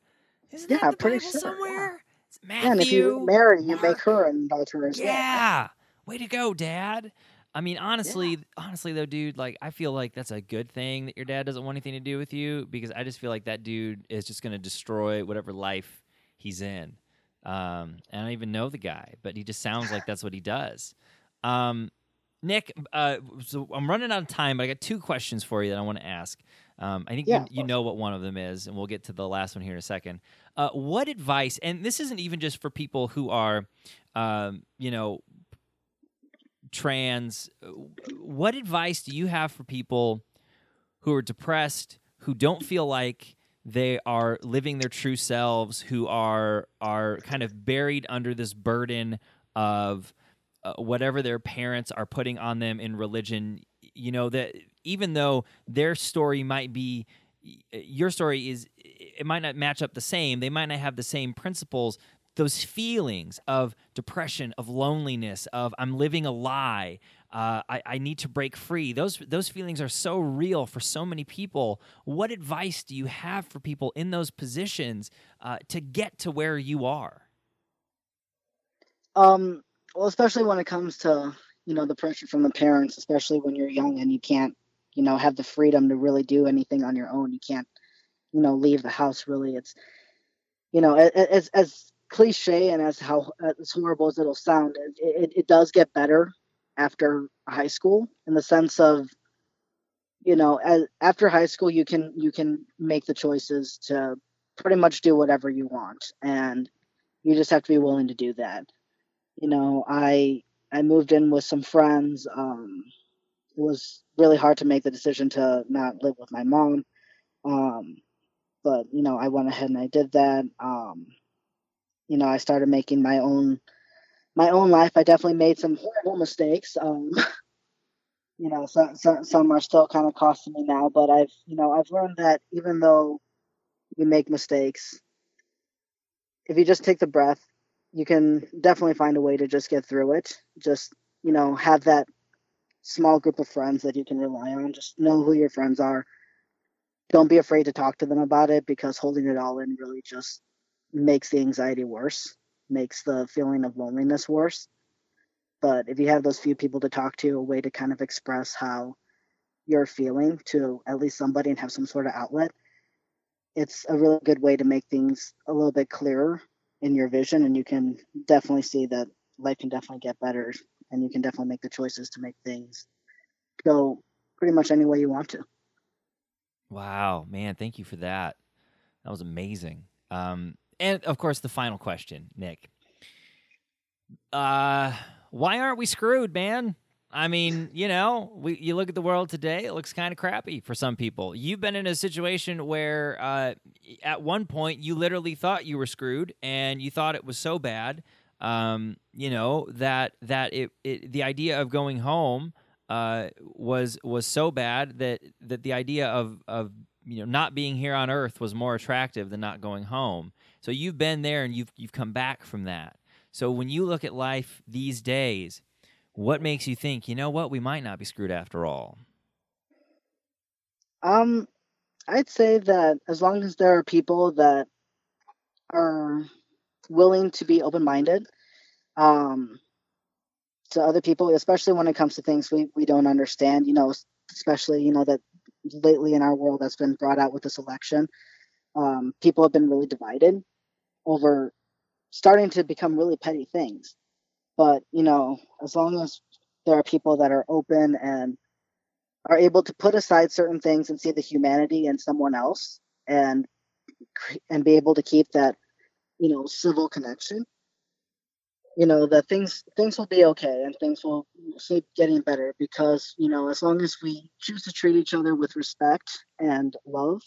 [0.50, 1.50] Isn't Yeah, that the pretty Bible sure, yeah.
[1.50, 2.02] somewhere?
[2.28, 2.70] It's Matthew.
[2.70, 5.06] And if you marry, you make her an adulterer as well.
[5.06, 5.68] Yeah.
[6.06, 7.12] Way to go, Dad.
[7.54, 11.16] I mean, honestly, honestly though, dude, like I feel like that's a good thing that
[11.16, 13.62] your dad doesn't want anything to do with you because I just feel like that
[13.62, 16.02] dude is just going to destroy whatever life
[16.38, 16.96] he's in.
[17.44, 20.34] Um, and I don't even know the guy, but he just sounds like that's what
[20.34, 20.94] he does.
[21.42, 21.90] Um,
[22.42, 25.70] Nik, uh, so I'm running out of time, but I got two questions for you
[25.70, 26.38] that I want to ask.
[26.78, 29.04] Um, I think Yeah, you, you know what one of them is, and we'll get
[29.04, 30.20] to the last one here in a second.
[30.56, 33.66] Uh, what advice, and this isn't even just for people who are,
[34.14, 35.20] um, you know,
[36.70, 37.50] trans,
[38.20, 40.22] what advice do you have for people
[41.00, 43.36] who are depressed, who don't feel like
[43.72, 49.18] they are living their true selves, who are are kind of buried under this burden
[49.54, 50.12] of
[50.64, 53.60] uh, whatever their parents are putting on them in religion?
[53.94, 54.54] You know that
[54.84, 57.06] even though their story might be
[57.72, 61.02] your story is it might not match up the same they might not have the
[61.02, 61.98] same principles
[62.36, 66.98] those feelings of depression of loneliness of i'm living a lie
[67.32, 71.04] uh, I, I need to break free those those feelings are so real for so
[71.06, 75.10] many people what advice do you have for people in those positions
[75.40, 77.22] uh, to get to where you are
[79.14, 79.62] Um,
[79.94, 81.34] well, especially when it comes to
[81.66, 84.54] you know the pressure from the parents, especially when you're young and you can't
[84.94, 87.32] you know have the freedom to really do anything on your own.
[87.32, 87.68] You can't
[88.32, 89.26] you know leave the house.
[89.28, 89.74] Really, it's
[90.72, 95.32] you know as as cliche and as how as horrible as it'll sound, it, it,
[95.36, 96.32] it does get better
[96.78, 99.08] after high school in the sense of
[100.22, 104.16] you know as, after high school you can you can make the choices to
[104.56, 106.12] pretty much do whatever you want.
[106.22, 106.68] And
[107.22, 108.64] you just have to be willing to do that.
[109.40, 112.84] You know i i moved in with some friends um
[113.56, 116.84] it was really hard to make the decision to not live with my mom.
[117.44, 117.96] Um
[118.64, 120.44] but you know i went ahead and i did that.
[120.60, 121.06] Um
[122.08, 123.60] you know i started making my own
[124.40, 127.10] my own life i definitely made some horrible mistakes um
[128.38, 131.56] you know some some, some are still kind of costing me now but i've you
[131.56, 133.20] know i've learned that even though
[133.96, 135.00] you make mistakes
[136.46, 137.40] if you just take the breath
[137.92, 140.36] you can definitely find a way to just get through it.
[140.58, 142.06] Just, you know, have that
[142.82, 144.72] small group of friends that you can rely on.
[144.72, 146.04] Just know who your friends are.
[147.10, 150.02] Don't be afraid to talk to them about it because holding it all in really
[150.04, 150.42] just
[150.92, 152.34] makes the anxiety worse,
[152.70, 154.68] makes the feeling of loneliness worse.
[155.60, 158.00] But if you have those few people to talk to, a way to kind of
[158.00, 158.94] express how
[159.66, 162.52] you're feeling to at least somebody and have some sort of outlet,
[163.54, 166.40] it's a really good way to make things a little bit clearer
[166.80, 167.96] in your vision and you can
[168.26, 170.52] definitely see that life can definitely get better
[170.92, 172.86] and you can definitely make the choices to make things
[173.64, 174.00] go
[174.36, 175.42] pretty much any way you want to
[176.70, 178.36] Wow, man, thank you for that.
[179.04, 179.84] That was amazing.
[180.10, 182.70] Um, and of course, the final question, Nik.
[184.32, 184.92] Uh,
[185.30, 186.74] why aren't we screwed, man?
[187.10, 190.18] I mean, you know, we you look at the world today; it looks kind of
[190.18, 191.34] crappy for some people.
[191.34, 193.54] You've been in a situation where, uh,
[194.02, 197.58] at one point, you literally thought you were screwed, and you thought it was so
[197.58, 198.02] bad,
[198.40, 202.52] um, you know, that that it, it the idea of going home
[202.90, 206.72] uh, was was so bad that that the idea of of
[207.06, 210.32] you know not being here on Earth was more attractive than not going home.
[210.68, 212.96] So you've been there, and you've you've come back from that.
[213.32, 215.62] So when you look at life these days
[216.18, 218.98] what makes you think, you know what, we might not be screwed after all?
[221.00, 221.46] Um,
[222.08, 224.66] I'd say that as long as there are people that
[225.72, 226.24] are
[226.90, 228.26] willing to be open minded
[228.96, 229.60] um,
[230.72, 233.94] to other people, especially when it comes to things we, we don't understand, you know,
[234.32, 235.20] especially, you know, that
[235.72, 238.08] lately in our world that's been brought out with this election,
[238.74, 240.42] um, people have been really divided
[241.08, 241.52] over
[242.10, 243.96] starting to become really petty things.
[244.56, 246.20] But, you know, as long as
[246.66, 248.36] there are people that are open and
[249.28, 253.46] are able to put aside certain things and see the humanity in someone else and
[254.50, 255.56] and be able to keep that,
[256.18, 257.44] you know, civil connection,
[258.76, 261.26] you know, that things things will be okay and things will
[261.66, 265.34] keep getting better because, you know, as long as we choose to treat each other
[265.34, 267.22] with respect and love,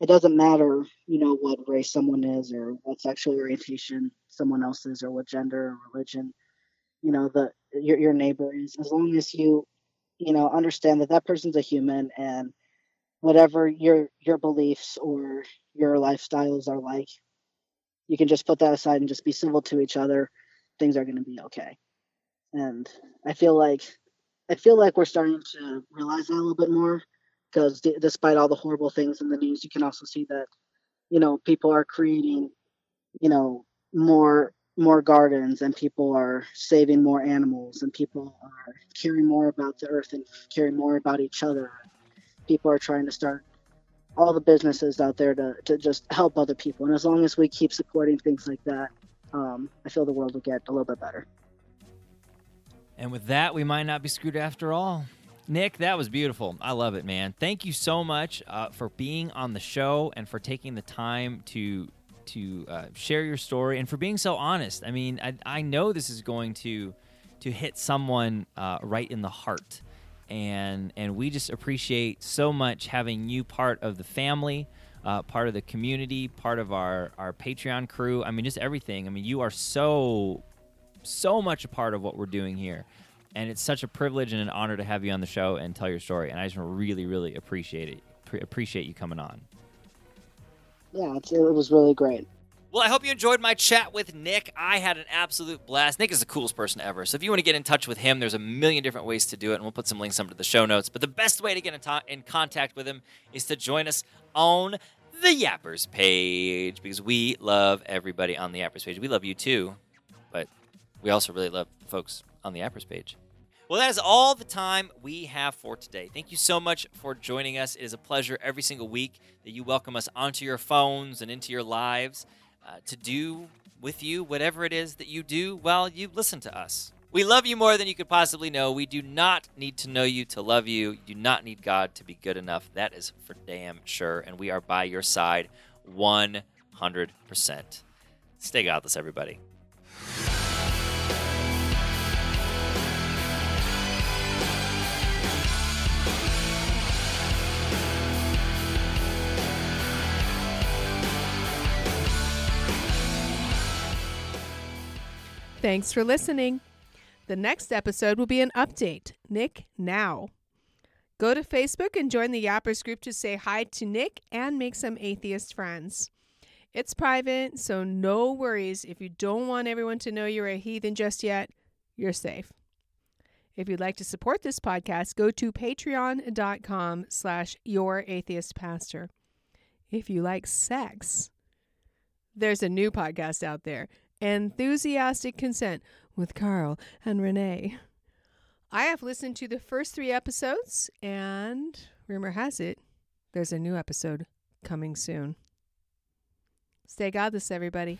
[0.00, 4.86] it doesn't matter, you know, what race someone is or what sexual orientation someone else
[4.86, 6.32] is or what gender or religion
[7.02, 8.76] you know the your your neighbor is.
[8.78, 9.64] As long as you
[10.18, 12.52] you know understand that that person's a human and
[13.20, 15.44] whatever your your beliefs or
[15.74, 17.08] your lifestyles are like
[18.08, 20.30] you can just put that aside and just be civil to each other.
[20.78, 21.76] Things are going to be okay.
[22.52, 22.88] And
[23.26, 23.82] i feel like
[24.50, 27.02] i feel like we're starting to realize that a little bit more
[27.52, 30.46] because d- despite all the horrible things in the news you can also see that
[31.10, 32.50] you know people are creating
[33.20, 39.26] you know more more gardens and people are saving more animals and people are caring
[39.26, 40.24] more about the earth and
[40.54, 41.72] caring more about each other.
[42.46, 43.42] People are trying to start
[44.16, 46.86] all the businesses out there to, to just help other people.
[46.86, 48.90] And as long as we keep supporting things like that
[49.32, 51.26] um, i feel the world will get a little bit better.
[52.96, 55.04] And with that we might not be screwed after all
[55.50, 56.58] Nik, that was beautiful.
[56.60, 57.34] I love it, man.
[57.40, 61.42] Thank you so much uh, for being on the show and for taking the time
[61.46, 61.88] to
[62.26, 64.84] to uh, share your story and for being so honest.
[64.84, 66.92] I mean, I, I know this is going to
[67.40, 69.80] to hit someone uh, right in the heart,
[70.28, 74.68] and and we just appreciate so much having you part of the family,
[75.02, 78.22] uh, part of the community, part of our our Patreon crew.
[78.22, 79.06] I mean, just everything.
[79.06, 80.42] I mean, you are so
[81.02, 82.84] so much a part of what we're doing here.
[83.38, 85.74] And it's such a privilege and an honor to have you on the show and
[85.74, 86.30] tell your story.
[86.30, 88.00] And I just really, really appreciate it.
[88.24, 89.40] Pre- appreciate you coming on
[90.92, 92.26] yeah, it, it was really great.
[92.70, 94.52] Well, I hope you enjoyed my chat with Nik.
[94.56, 95.98] I had an absolute blast.
[95.98, 97.06] Nik is the coolest person ever.
[97.06, 99.24] So if you want to get in touch with him, there's a million different ways
[99.26, 100.90] to do it, and we'll put some links under the show notes.
[100.90, 103.00] But the best way to get in, to- in contact with him
[103.32, 104.76] is to join us on
[105.22, 108.98] the Yappers page because we love everybody on the Yappers page.
[108.98, 109.74] We love you too,
[110.30, 110.46] but
[111.00, 113.16] we also really love folks on the Yappers page.
[113.68, 116.08] Well, that is all the time we have for today.
[116.14, 117.76] Thank you so much for joining us.
[117.76, 121.30] It is a pleasure every single week that you welcome us onto your phones and
[121.30, 122.24] into your lives
[122.66, 123.48] uh, to do
[123.78, 126.94] with you whatever it is that you do while you listen to us.
[127.12, 128.72] We love you more than you could possibly know.
[128.72, 130.92] We do not need to know you to love you.
[130.92, 132.70] You do not need God to be good enough.
[132.72, 134.20] That is for damn sure.
[134.20, 135.50] And we are by your side
[135.94, 136.42] 100%.
[138.38, 139.40] Stay godless, everybody.
[155.68, 156.62] Thanks for listening.
[157.26, 159.12] The next episode will be an update.
[159.28, 160.28] Nik Now.
[161.18, 164.74] Go to Facebook and join the Yappers group to say hi to Nik and make
[164.74, 166.10] some atheist friends.
[166.72, 168.86] It's private, so no worries.
[168.86, 171.50] If you don't want everyone to know you're a heathen just yet,
[171.96, 172.50] you're safe.
[173.54, 179.10] If you'd like to support this podcast, go to patreon.com slash your atheist pastor.
[179.90, 181.28] If you like sex,
[182.34, 183.88] there's a new podcast out there
[184.20, 185.82] Enthusiastic Consent
[186.16, 187.78] with Karl and Rene.
[188.70, 192.78] I have listened to the first three episodes, and rumor has it
[193.32, 194.26] there's a new episode
[194.64, 195.36] coming soon.
[196.86, 197.98] Stay godless, everybody.